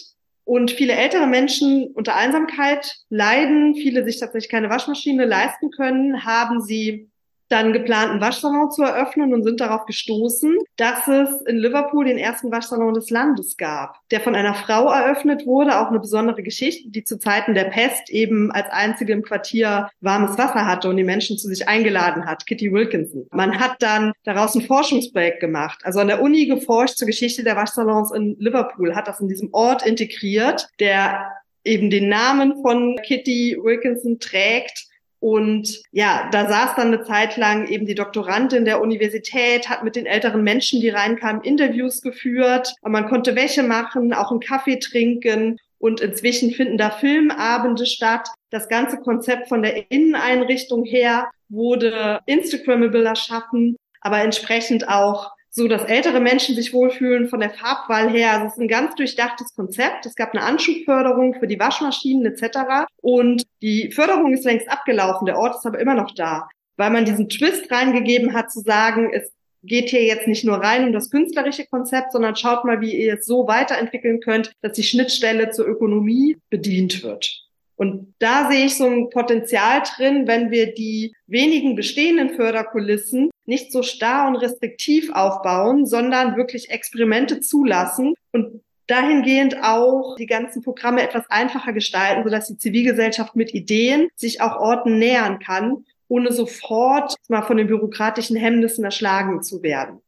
und 0.51 0.72
viele 0.72 0.91
ältere 0.91 1.27
Menschen 1.27 1.88
unter 1.93 2.17
Einsamkeit 2.17 2.98
leiden, 3.08 3.74
viele 3.74 4.03
sich 4.03 4.20
tatsächlich 4.20 4.51
keine 4.51 4.70
Waschmaschine 4.70 5.24
leisten 5.24 5.72
können, 5.72 6.25
haben 6.25 6.60
sie 6.60 7.10
dann 7.51 7.74
geplanten 7.74 8.22
Waschsalon 8.22 8.72
zu 8.72 8.84
eröffnen 8.84 9.34
und 9.34 9.43
sind 9.43 9.60
darauf 9.60 9.86
gestoßen, 9.86 10.58
dass 10.77 11.08
es 11.08 11.29
in 11.48 11.58
Liverpool 11.58 12.05
den 12.05 12.17
ersten 12.17 12.51
Waschsalon 12.51 12.93
des 12.93 13.10
Landes 13.10 13.58
gab, 13.58 13.98
der 14.12 14.22
von 14.22 14.36
einer 14.36 14.53
Frau 14.53 14.89
eröffnet 14.89 15.46
wurde, 15.46 15.79
auch 15.79 15.88
eine 15.88 16.00
besondere 16.00 16.43
Geschichte, 16.43 16.89
die 16.89 17.03
zu 17.03 17.20
Zeiten 17.20 17.53
der 17.53 17.65
Pest 17.65 18.10
eben 18.10 18.51
als 18.51 18.70
einzige 18.70 19.13
im 19.13 19.24
Quartier 19.24 19.89
warmes 20.00 20.38
Wasser 20.38 20.65
hatte 20.65 20.89
und 20.89 20.98
die 20.98 21.03
Menschen 21.03 21.38
zu 21.38 21.48
sich 21.48 21.67
eingeladen 21.67 22.25
hat, 22.25 22.46
Kitty 22.48 22.72
Wilkinson. 22.72 23.27
Man 23.31 23.60
hat 23.60 23.75
dann 23.79 24.13
daraus 24.24 24.55
ein 24.55 24.62
Forschungsprojekt 24.62 25.39
gemacht, 25.39 25.81
also 25.84 26.00
an 26.00 26.08
der 26.08 26.22
Uni 26.22 26.46
geforscht 26.46 26.98
zur 26.98 27.08
Geschichte 27.08 27.43
der 27.43 27.55
Waschsalons 27.55 28.12
in 28.12 28.36
Liverpool, 28.39 28.96
hat 28.96 29.08
das 29.08 29.20
in 29.20 29.27
diesem 29.27 29.50
Ort 29.53 29.86
integriert, 29.86 30.67
der 30.79 31.31
eben 31.63 31.89
den 31.89 32.10
Namen 32.10 32.62
von 32.62 32.98
Kitty 33.03 33.58
Wilkinson 33.62 34.20
trägt 34.20 34.90
und 35.22 35.84
ja, 35.92 36.30
da 36.32 36.50
saß 36.50 36.75
dann 36.75 36.88
eine 36.88 37.04
Zeit 37.04 37.38
lang 37.38 37.68
eben 37.68 37.86
die 37.86 37.94
Doktorandin 37.94 38.66
der 38.66 38.82
Universität, 38.82 39.70
hat 39.70 39.84
mit 39.84 39.96
den 39.96 40.08
älteren 40.08 40.44
Menschen, 40.44 40.82
die 40.82 40.90
reinkamen, 40.90 41.44
Interviews 41.44 42.01
geführt. 42.01 42.74
Und 42.82 42.92
man 42.92 43.08
konnte 43.08 43.36
Wäsche 43.36 43.62
machen, 43.62 44.13
auch 44.13 44.32
einen 44.32 44.40
Kaffee 44.40 44.80
trinken. 44.80 45.58
Und 45.78 46.01
inzwischen 46.01 46.50
finden 46.50 46.80
da 46.80 46.90
Filmabende 46.90 47.86
statt. 47.86 48.30
Das 48.50 48.68
ganze 48.68 48.98
Konzept 48.98 49.48
von 49.48 49.62
der 49.62 49.92
Inneneinrichtung 49.92 50.86
her 50.86 51.30
wurde 51.50 52.20
Instagrammable 52.25 53.06
erschaffen, 53.06 53.75
aber 54.01 54.24
entsprechend 54.24 54.90
auch 54.90 55.30
so 55.53 55.67
dass 55.67 55.84
ältere 55.84 56.22
Menschen 56.22 56.55
sich 56.55 56.74
wohlfühlen 56.74 57.27
von 57.27 57.41
der 57.41 57.50
Farbwahl 57.51 58.10
her. 58.10 58.31
Also 58.31 58.46
es 58.48 58.53
ist 58.53 58.60
ein 58.60 58.70
ganz 58.70 58.96
durchdachtes 58.96 59.53
Konzept. 59.53 60.05
Es 60.05 60.15
gab 60.15 60.34
eine 60.34 60.43
Anschubförderung 60.43 61.36
für 61.39 61.48
die 61.48 61.60
Waschmaschinen 61.60 62.25
etc. 62.25 62.88
Und 63.01 63.43
die 63.62 63.91
Förderung 63.91 64.34
ist 64.34 64.46
längst 64.46 64.70
abgelaufen. 64.70 65.25
Der 65.25 65.38
Ort 65.38 65.55
ist 65.55 65.65
aber 65.65 65.79
immer 65.79 65.93
noch 65.93 66.15
da, 66.15 66.48
weil 66.77 66.89
man 66.89 67.03
diesen 67.03 67.27
Twist 67.27 67.70
reingegeben 67.70 68.34
hat, 68.34 68.50
zu 68.50 68.62
sagen, 68.62 69.12
es 69.13 69.29
geht 69.63 69.89
hier 69.89 70.03
jetzt 70.03 70.27
nicht 70.27 70.46
nur 70.46 70.58
rein 70.58 70.86
um 70.86 70.93
das 70.93 71.12
künstlerische 71.12 71.67
Konzept, 71.67 72.13
sondern 72.13 72.36
schaut 72.36 72.63
mal, 72.63 72.79
wie 72.79 72.96
ihr 72.96 73.15
es 73.15 73.25
so 73.25 73.46
weiterentwickeln 73.48 74.22
könnt, 74.22 74.53
dass 74.62 74.74
die 74.74 74.84
Schnittstelle 74.84 75.51
zur 75.51 75.67
Ökonomie 75.67 76.38
bedient 76.50 77.03
wird. 77.03 77.41
Und 77.75 78.13
da 78.20 78.50
sehe 78.50 78.65
ich 78.65 78.77
so 78.77 78.86
ein 78.86 79.10
Potenzial 79.10 79.81
drin, 79.96 80.27
wenn 80.27 80.51
wir 80.51 80.74
die 80.74 81.15
wenigen 81.27 81.75
bestehenden 81.75 82.29
Förderkulissen 82.29 83.31
nicht 83.45 83.71
so 83.71 83.83
starr 83.83 84.27
und 84.27 84.36
restriktiv 84.36 85.12
aufbauen, 85.13 85.86
sondern 85.86 86.38
wirklich 86.38 86.69
Experimente 86.69 87.41
zulassen 87.41 88.13
und 88.31 88.62
dahingehend 88.88 89.55
auch 89.63 90.15
die 90.17 90.25
ganzen 90.25 90.62
Programme 90.62 91.01
etwas 91.01 91.24
einfacher 91.29 91.74
gestalten, 91.74 92.24
sodass 92.24 92.48
die 92.48 92.57
Zivilgesellschaft 92.57 93.36
mit 93.36 93.53
Ideen 93.53 94.10
sich 94.15 94.41
auch 94.41 94.57
Orten 94.57 95.00
nähern 95.00 95.39
kann, 95.39 95.86
ohne 96.07 96.33
sofort 96.33 97.15
mal 97.29 97.41
von 97.41 97.57
den 97.57 97.67
bürokratischen 97.67 98.36
Hemmnissen 98.36 98.83
erschlagen 98.83 99.41
zu 99.41 99.63
werden. 99.63 100.00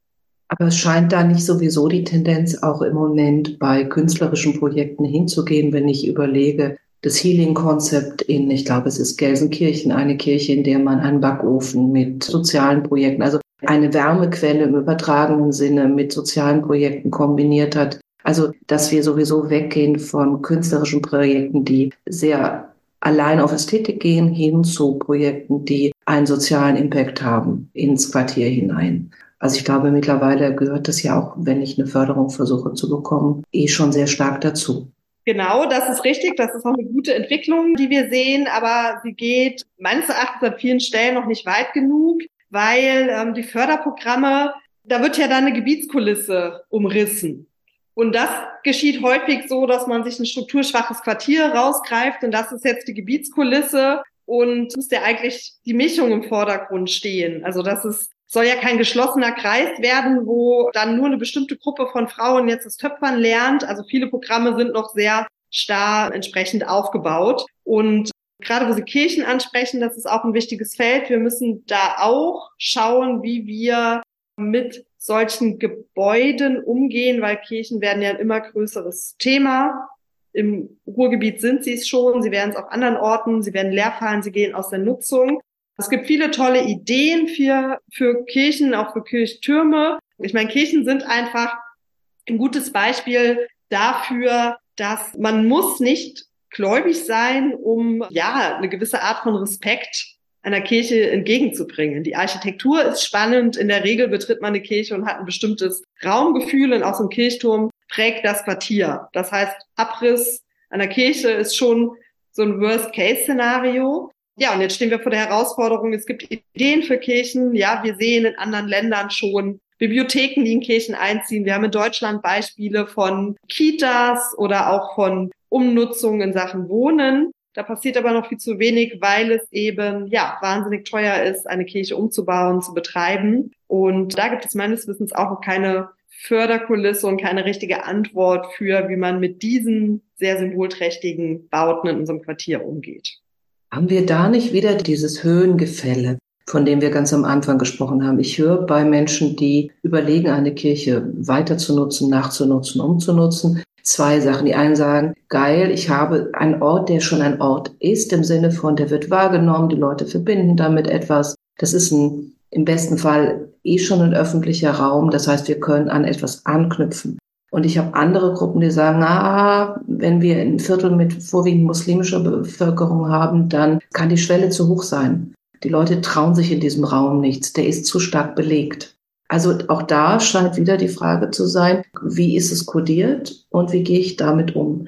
Aber 0.49 0.67
es 0.67 0.77
scheint 0.77 1.11
da 1.13 1.23
nicht 1.23 1.45
sowieso 1.45 1.87
die 1.87 2.03
Tendenz 2.03 2.61
auch 2.61 2.81
im 2.81 2.93
Moment 2.93 3.57
bei 3.57 3.85
künstlerischen 3.85 4.59
Projekten 4.59 5.05
hinzugehen, 5.05 5.71
wenn 5.71 5.87
ich 5.87 6.05
überlege, 6.05 6.77
das 7.03 7.21
Healing-Konzept 7.21 8.21
in, 8.23 8.49
ich 8.49 8.65
glaube, 8.65 8.87
es 8.87 8.97
ist 8.97 9.17
Gelsenkirchen, 9.17 9.91
eine 9.91 10.17
Kirche, 10.17 10.53
in 10.53 10.63
der 10.63 10.79
man 10.79 10.99
einen 10.99 11.19
Backofen 11.19 11.91
mit 11.91 12.23
sozialen 12.23 12.81
Projekten, 12.83 13.21
also 13.21 13.39
eine 13.65 13.93
Wärmequelle 13.93 14.63
im 14.63 14.75
übertragenen 14.75 15.51
Sinne 15.51 15.87
mit 15.87 16.13
sozialen 16.13 16.61
Projekten 16.61 17.11
kombiniert 17.11 17.75
hat. 17.75 17.99
Also, 18.23 18.51
dass 18.67 18.91
wir 18.91 19.03
sowieso 19.03 19.49
weggehen 19.49 19.99
von 19.99 20.41
künstlerischen 20.41 21.01
Projekten, 21.01 21.65
die 21.65 21.91
sehr 22.05 22.73
allein 23.01 23.41
auf 23.41 23.51
Ästhetik 23.51 23.99
gehen, 23.99 24.29
hin 24.29 24.63
zu 24.63 24.93
Projekten, 24.93 25.65
die 25.65 25.91
einen 26.05 26.25
sozialen 26.25 26.77
Impact 26.77 27.21
haben 27.21 27.69
ins 27.73 28.13
Quartier 28.13 28.47
hinein. 28.47 29.11
Also 29.39 29.57
ich 29.57 29.65
glaube, 29.65 29.91
mittlerweile 29.91 30.55
gehört 30.55 30.87
das 30.87 31.03
ja 31.03 31.19
auch, 31.19 31.35
wenn 31.37 31.61
ich 31.61 31.77
eine 31.77 31.85
Förderung 31.85 32.29
versuche 32.29 32.75
zu 32.75 32.89
bekommen, 32.89 33.43
eh 33.51 33.67
schon 33.67 33.91
sehr 33.91 34.07
stark 34.07 34.39
dazu. 34.39 34.87
Genau, 35.25 35.65
das 35.65 35.89
ist 35.89 36.03
richtig. 36.03 36.35
Das 36.35 36.53
ist 36.53 36.65
auch 36.65 36.73
eine 36.73 36.85
gute 36.85 37.13
Entwicklung, 37.13 37.75
die 37.75 37.89
wir 37.89 38.09
sehen, 38.09 38.47
aber 38.47 38.99
sie 39.03 39.13
geht 39.13 39.65
meines 39.77 40.09
Erachtens 40.09 40.49
an 40.49 40.57
vielen 40.57 40.79
Stellen 40.79 41.15
noch 41.15 41.25
nicht 41.25 41.45
weit 41.45 41.73
genug, 41.73 42.21
weil 42.49 43.09
ähm, 43.09 43.33
die 43.33 43.43
Förderprogramme, 43.43 44.53
da 44.83 45.01
wird 45.01 45.17
ja 45.17 45.27
dann 45.27 45.45
eine 45.45 45.53
Gebietskulisse 45.53 46.65
umrissen. 46.69 47.47
Und 47.95 48.13
das 48.15 48.29
geschieht 48.63 49.01
häufig 49.01 49.47
so, 49.47 49.65
dass 49.65 49.87
man 49.87 50.03
sich 50.03 50.19
ein 50.19 50.25
strukturschwaches 50.25 51.01
Quartier 51.01 51.45
rausgreift 51.45 52.23
und 52.23 52.31
das 52.31 52.51
ist 52.51 52.65
jetzt 52.65 52.87
die 52.87 52.93
Gebietskulisse 52.93 54.01
und 54.25 54.75
muss 54.75 54.89
ja 54.89 55.03
eigentlich 55.03 55.53
die 55.65 55.73
Mischung 55.73 56.11
im 56.11 56.23
Vordergrund 56.23 56.89
stehen. 56.89 57.45
Also 57.45 57.61
das 57.61 57.85
ist 57.85 58.11
soll 58.27 58.45
ja 58.45 58.55
kein 58.55 58.77
geschlossener 58.77 59.31
Kreis 59.31 59.79
werden, 59.79 60.25
wo 60.25 60.69
dann 60.73 60.97
nur 60.97 61.05
eine 61.07 61.17
bestimmte 61.17 61.57
Gruppe 61.57 61.87
von 61.87 62.07
Frauen 62.07 62.47
jetzt 62.49 62.65
das 62.65 62.77
Töpfern 62.77 63.19
lernt. 63.19 63.63
Also 63.63 63.83
viele 63.83 64.07
Programme 64.07 64.55
sind 64.55 64.73
noch 64.73 64.89
sehr 64.89 65.27
starr 65.51 66.13
entsprechend 66.13 66.67
aufgebaut. 66.67 67.45
Und 67.63 68.11
gerade 68.41 68.67
wo 68.67 68.73
Sie 68.73 68.83
Kirchen 68.83 69.23
ansprechen, 69.23 69.81
das 69.81 69.97
ist 69.97 70.09
auch 70.09 70.23
ein 70.23 70.33
wichtiges 70.33 70.75
Feld. 70.75 71.09
Wir 71.09 71.19
müssen 71.19 71.63
da 71.67 71.97
auch 71.99 72.49
schauen, 72.57 73.21
wie 73.23 73.45
wir 73.45 74.01
mit 74.35 74.85
solchen 74.97 75.59
Gebäuden 75.59 76.63
umgehen, 76.63 77.21
weil 77.21 77.37
Kirchen 77.37 77.81
werden 77.81 78.01
ja 78.01 78.09
ein 78.09 78.19
immer 78.19 78.41
größeres 78.41 79.15
Thema. 79.19 79.89
Im 80.31 80.79
Ruhrgebiet 80.87 81.41
sind 81.41 81.63
sie 81.63 81.73
es 81.73 81.87
schon, 81.87 82.23
sie 82.23 82.31
werden 82.31 82.51
es 82.51 82.55
auf 82.55 82.71
anderen 82.71 82.97
Orten, 82.97 83.43
sie 83.43 83.53
werden 83.53 83.71
leer 83.71 83.93
fallen, 83.99 84.23
sie 84.23 84.31
gehen 84.31 84.55
aus 84.55 84.69
der 84.69 84.79
Nutzung. 84.79 85.41
Es 85.77 85.89
gibt 85.89 86.07
viele 86.07 86.31
tolle 86.31 86.63
Ideen 86.63 87.27
für, 87.27 87.79
für 87.91 88.25
Kirchen, 88.25 88.75
auch 88.75 88.93
für 88.93 89.03
Kirchtürme. 89.03 89.99
Ich 90.19 90.33
meine, 90.33 90.49
Kirchen 90.49 90.85
sind 90.85 91.03
einfach 91.03 91.57
ein 92.29 92.37
gutes 92.37 92.71
Beispiel 92.71 93.47
dafür, 93.69 94.57
dass 94.75 95.17
man 95.17 95.47
muss 95.47 95.79
nicht 95.79 96.25
gläubig 96.51 97.03
sein, 97.05 97.53
um 97.55 98.05
ja 98.09 98.55
eine 98.55 98.69
gewisse 98.69 99.01
Art 99.01 99.23
von 99.23 99.35
Respekt 99.35 100.13
einer 100.43 100.61
Kirche 100.61 101.09
entgegenzubringen. 101.09 102.03
Die 102.03 102.15
Architektur 102.15 102.83
ist 102.83 103.03
spannend. 103.03 103.55
In 103.55 103.69
der 103.69 103.83
Regel 103.83 104.09
betritt 104.09 104.41
man 104.41 104.49
eine 104.49 104.61
Kirche 104.61 104.93
und 104.93 105.05
hat 105.05 105.17
ein 105.17 105.25
bestimmtes 105.25 105.83
Raumgefühl 106.03 106.73
und 106.73 106.83
aus 106.83 106.97
dem 106.97 107.09
Kirchturm 107.09 107.71
prägt 107.89 108.25
das 108.25 108.43
Quartier. 108.43 109.07
Das 109.13 109.31
heißt, 109.31 109.55
Abriss 109.75 110.43
einer 110.69 110.87
Kirche 110.87 111.29
ist 111.31 111.55
schon 111.55 111.95
so 112.31 112.43
ein 112.43 112.59
Worst-Case-Szenario. 112.59 114.11
Ja, 114.35 114.53
und 114.53 114.61
jetzt 114.61 114.75
stehen 114.75 114.89
wir 114.89 114.99
vor 114.99 115.11
der 115.11 115.27
Herausforderung, 115.27 115.93
es 115.93 116.05
gibt 116.05 116.23
Ideen 116.31 116.83
für 116.83 116.97
Kirchen. 116.97 117.53
Ja, 117.53 117.81
wir 117.83 117.95
sehen 117.95 118.25
in 118.25 118.35
anderen 118.37 118.67
Ländern 118.67 119.11
schon 119.11 119.59
Bibliotheken, 119.77 120.43
die 120.43 120.53
in 120.53 120.61
Kirchen 120.61 120.95
einziehen. 120.95 121.45
Wir 121.45 121.53
haben 121.53 121.65
in 121.65 121.71
Deutschland 121.71 122.21
Beispiele 122.21 122.87
von 122.87 123.35
Kitas 123.47 124.33
oder 124.37 124.71
auch 124.71 124.95
von 124.95 125.31
Umnutzung 125.49 126.21
in 126.21 126.33
Sachen 126.33 126.67
Wohnen. 126.67 127.31
Da 127.53 127.61
passiert 127.61 127.97
aber 127.97 128.11
noch 128.11 128.27
viel 128.27 128.39
zu 128.39 128.57
wenig, 128.57 128.97
weil 128.99 129.31
es 129.31 129.51
eben, 129.51 130.07
ja, 130.07 130.37
wahnsinnig 130.41 130.89
teuer 130.89 131.21
ist, 131.23 131.45
eine 131.47 131.65
Kirche 131.65 131.95
umzubauen, 131.95 132.61
zu 132.61 132.73
betreiben. 132.73 133.51
Und 133.67 134.17
da 134.17 134.29
gibt 134.29 134.45
es 134.45 134.55
meines 134.55 134.87
Wissens 134.87 135.13
auch 135.13 135.29
noch 135.29 135.41
keine 135.41 135.89
Förderkulisse 136.07 137.05
und 137.05 137.21
keine 137.21 137.45
richtige 137.45 137.83
Antwort 137.83 138.53
für, 138.55 138.89
wie 138.89 138.95
man 138.95 139.19
mit 139.19 139.43
diesen 139.43 140.01
sehr 140.15 140.39
symbolträchtigen 140.39 141.49
Bauten 141.49 141.87
in 141.87 141.97
unserem 141.97 142.21
Quartier 142.21 142.65
umgeht. 142.65 143.19
Haben 143.73 143.89
wir 143.89 144.05
da 144.05 144.29
nicht 144.29 144.53
wieder 144.53 144.75
dieses 144.75 145.23
Höhengefälle, 145.23 146.19
von 146.45 146.63
dem 146.63 146.79
wir 146.79 146.91
ganz 146.91 147.11
am 147.11 147.25
Anfang 147.25 147.57
gesprochen 147.57 148.05
haben? 148.05 148.19
Ich 148.19 148.37
höre 148.37 148.67
bei 148.67 148.85
Menschen, 148.85 149.35
die 149.35 149.71
überlegen, 149.81 150.29
eine 150.29 150.53
Kirche 150.53 151.11
weiter 151.15 151.57
zu 151.57 151.75
nutzen, 151.75 152.07
nachzunutzen, 152.07 152.79
umzunutzen, 152.81 153.63
zwei 153.81 154.19
Sachen. 154.19 154.45
Die 154.45 154.53
einen 154.53 154.75
sagen, 154.75 155.15
geil, 155.27 155.71
ich 155.71 155.89
habe 155.89 156.29
einen 156.33 156.61
Ort, 156.61 156.89
der 156.89 156.99
schon 156.99 157.23
ein 157.23 157.41
Ort 157.41 157.71
ist, 157.79 158.13
im 158.13 158.23
Sinne 158.23 158.51
von, 158.51 158.75
der 158.75 158.91
wird 158.91 159.09
wahrgenommen, 159.09 159.69
die 159.69 159.75
Leute 159.75 160.05
verbinden 160.05 160.55
damit 160.55 160.87
etwas. 160.87 161.33
Das 161.57 161.73
ist 161.73 161.91
ein, 161.91 162.33
im 162.51 162.65
besten 162.65 162.99
Fall 162.99 163.49
eh 163.63 163.79
schon 163.79 164.01
ein 164.01 164.13
öffentlicher 164.13 164.73
Raum. 164.73 165.09
Das 165.09 165.27
heißt, 165.27 165.47
wir 165.47 165.59
können 165.59 165.89
an 165.89 166.05
etwas 166.05 166.45
anknüpfen. 166.45 167.17
Und 167.53 167.67
ich 167.67 167.77
habe 167.77 167.93
andere 167.93 168.33
Gruppen, 168.33 168.61
die 168.61 168.71
sagen, 168.71 169.03
ah, 169.03 169.79
wenn 169.85 170.21
wir 170.21 170.37
ein 170.37 170.57
Viertel 170.57 170.89
mit 170.89 171.13
vorwiegend 171.21 171.65
muslimischer 171.65 172.19
Bevölkerung 172.19 173.09
haben, 173.09 173.47
dann 173.47 173.77
kann 173.93 174.09
die 174.09 174.17
Schwelle 174.17 174.49
zu 174.49 174.67
hoch 174.67 174.81
sein. 174.81 175.35
die 175.63 175.69
Leute 175.69 176.01
trauen 176.01 176.33
sich 176.33 176.51
in 176.51 176.59
diesem 176.59 176.83
Raum 176.83 177.21
nichts, 177.21 177.53
der 177.53 177.67
ist 177.67 177.85
zu 177.85 177.99
stark 177.99 178.35
belegt. 178.35 178.95
Also 179.29 179.53
auch 179.67 179.83
da 179.83 180.19
scheint 180.19 180.57
wieder 180.57 180.77
die 180.77 180.87
Frage 180.87 181.29
zu 181.29 181.45
sein, 181.45 181.83
wie 182.01 182.35
ist 182.35 182.51
es 182.51 182.65
kodiert 182.65 183.45
und 183.51 183.71
wie 183.71 183.83
gehe 183.83 183.99
ich 183.99 184.17
damit 184.17 184.55
um? 184.55 184.87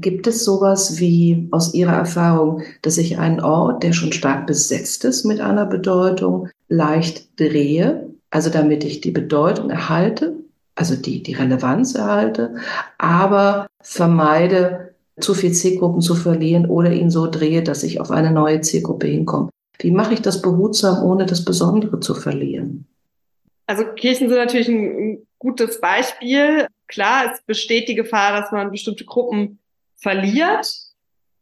Gibt 0.00 0.26
es 0.26 0.44
sowas 0.46 0.98
wie 0.98 1.46
aus 1.50 1.74
Ihrer 1.74 1.92
Erfahrung, 1.92 2.62
dass 2.80 2.96
ich 2.96 3.18
einen 3.18 3.40
Ort, 3.40 3.82
der 3.82 3.92
schon 3.92 4.12
stark 4.12 4.46
besetzt 4.46 5.04
ist 5.04 5.24
mit 5.24 5.40
einer 5.40 5.66
Bedeutung, 5.66 6.48
leicht 6.68 7.38
drehe, 7.38 8.08
also 8.30 8.48
damit 8.48 8.82
ich 8.82 9.02
die 9.02 9.10
Bedeutung 9.10 9.68
erhalte, 9.68 10.34
also 10.78 10.94
die, 10.94 11.24
die 11.24 11.32
Relevanz 11.32 11.96
erhalte, 11.96 12.54
aber 12.98 13.66
vermeide, 13.80 14.94
zu 15.18 15.34
viel 15.34 15.50
Zielgruppen 15.50 16.00
zu 16.00 16.14
verlieren 16.14 16.66
oder 16.66 16.92
ihn 16.92 17.10
so 17.10 17.28
drehe, 17.28 17.64
dass 17.64 17.82
ich 17.82 18.00
auf 18.00 18.12
eine 18.12 18.30
neue 18.30 18.60
Zielgruppe 18.60 19.08
hinkomme. 19.08 19.50
Wie 19.80 19.90
mache 19.90 20.14
ich 20.14 20.22
das 20.22 20.40
behutsam, 20.40 21.02
ohne 21.02 21.26
das 21.26 21.44
Besondere 21.44 21.98
zu 21.98 22.14
verlieren? 22.14 22.86
Also 23.66 23.84
Kirchen 23.96 24.28
sind 24.28 24.38
natürlich 24.38 24.68
ein, 24.68 25.26
gutes 25.40 25.80
Beispiel. 25.80 26.66
Klar, 26.88 27.32
es 27.32 27.42
besteht 27.42 27.88
die 27.88 27.94
Gefahr, 27.94 28.40
dass 28.40 28.50
man 28.50 28.72
bestimmte 28.72 29.04
Gruppen 29.04 29.60
verliert. 29.96 30.66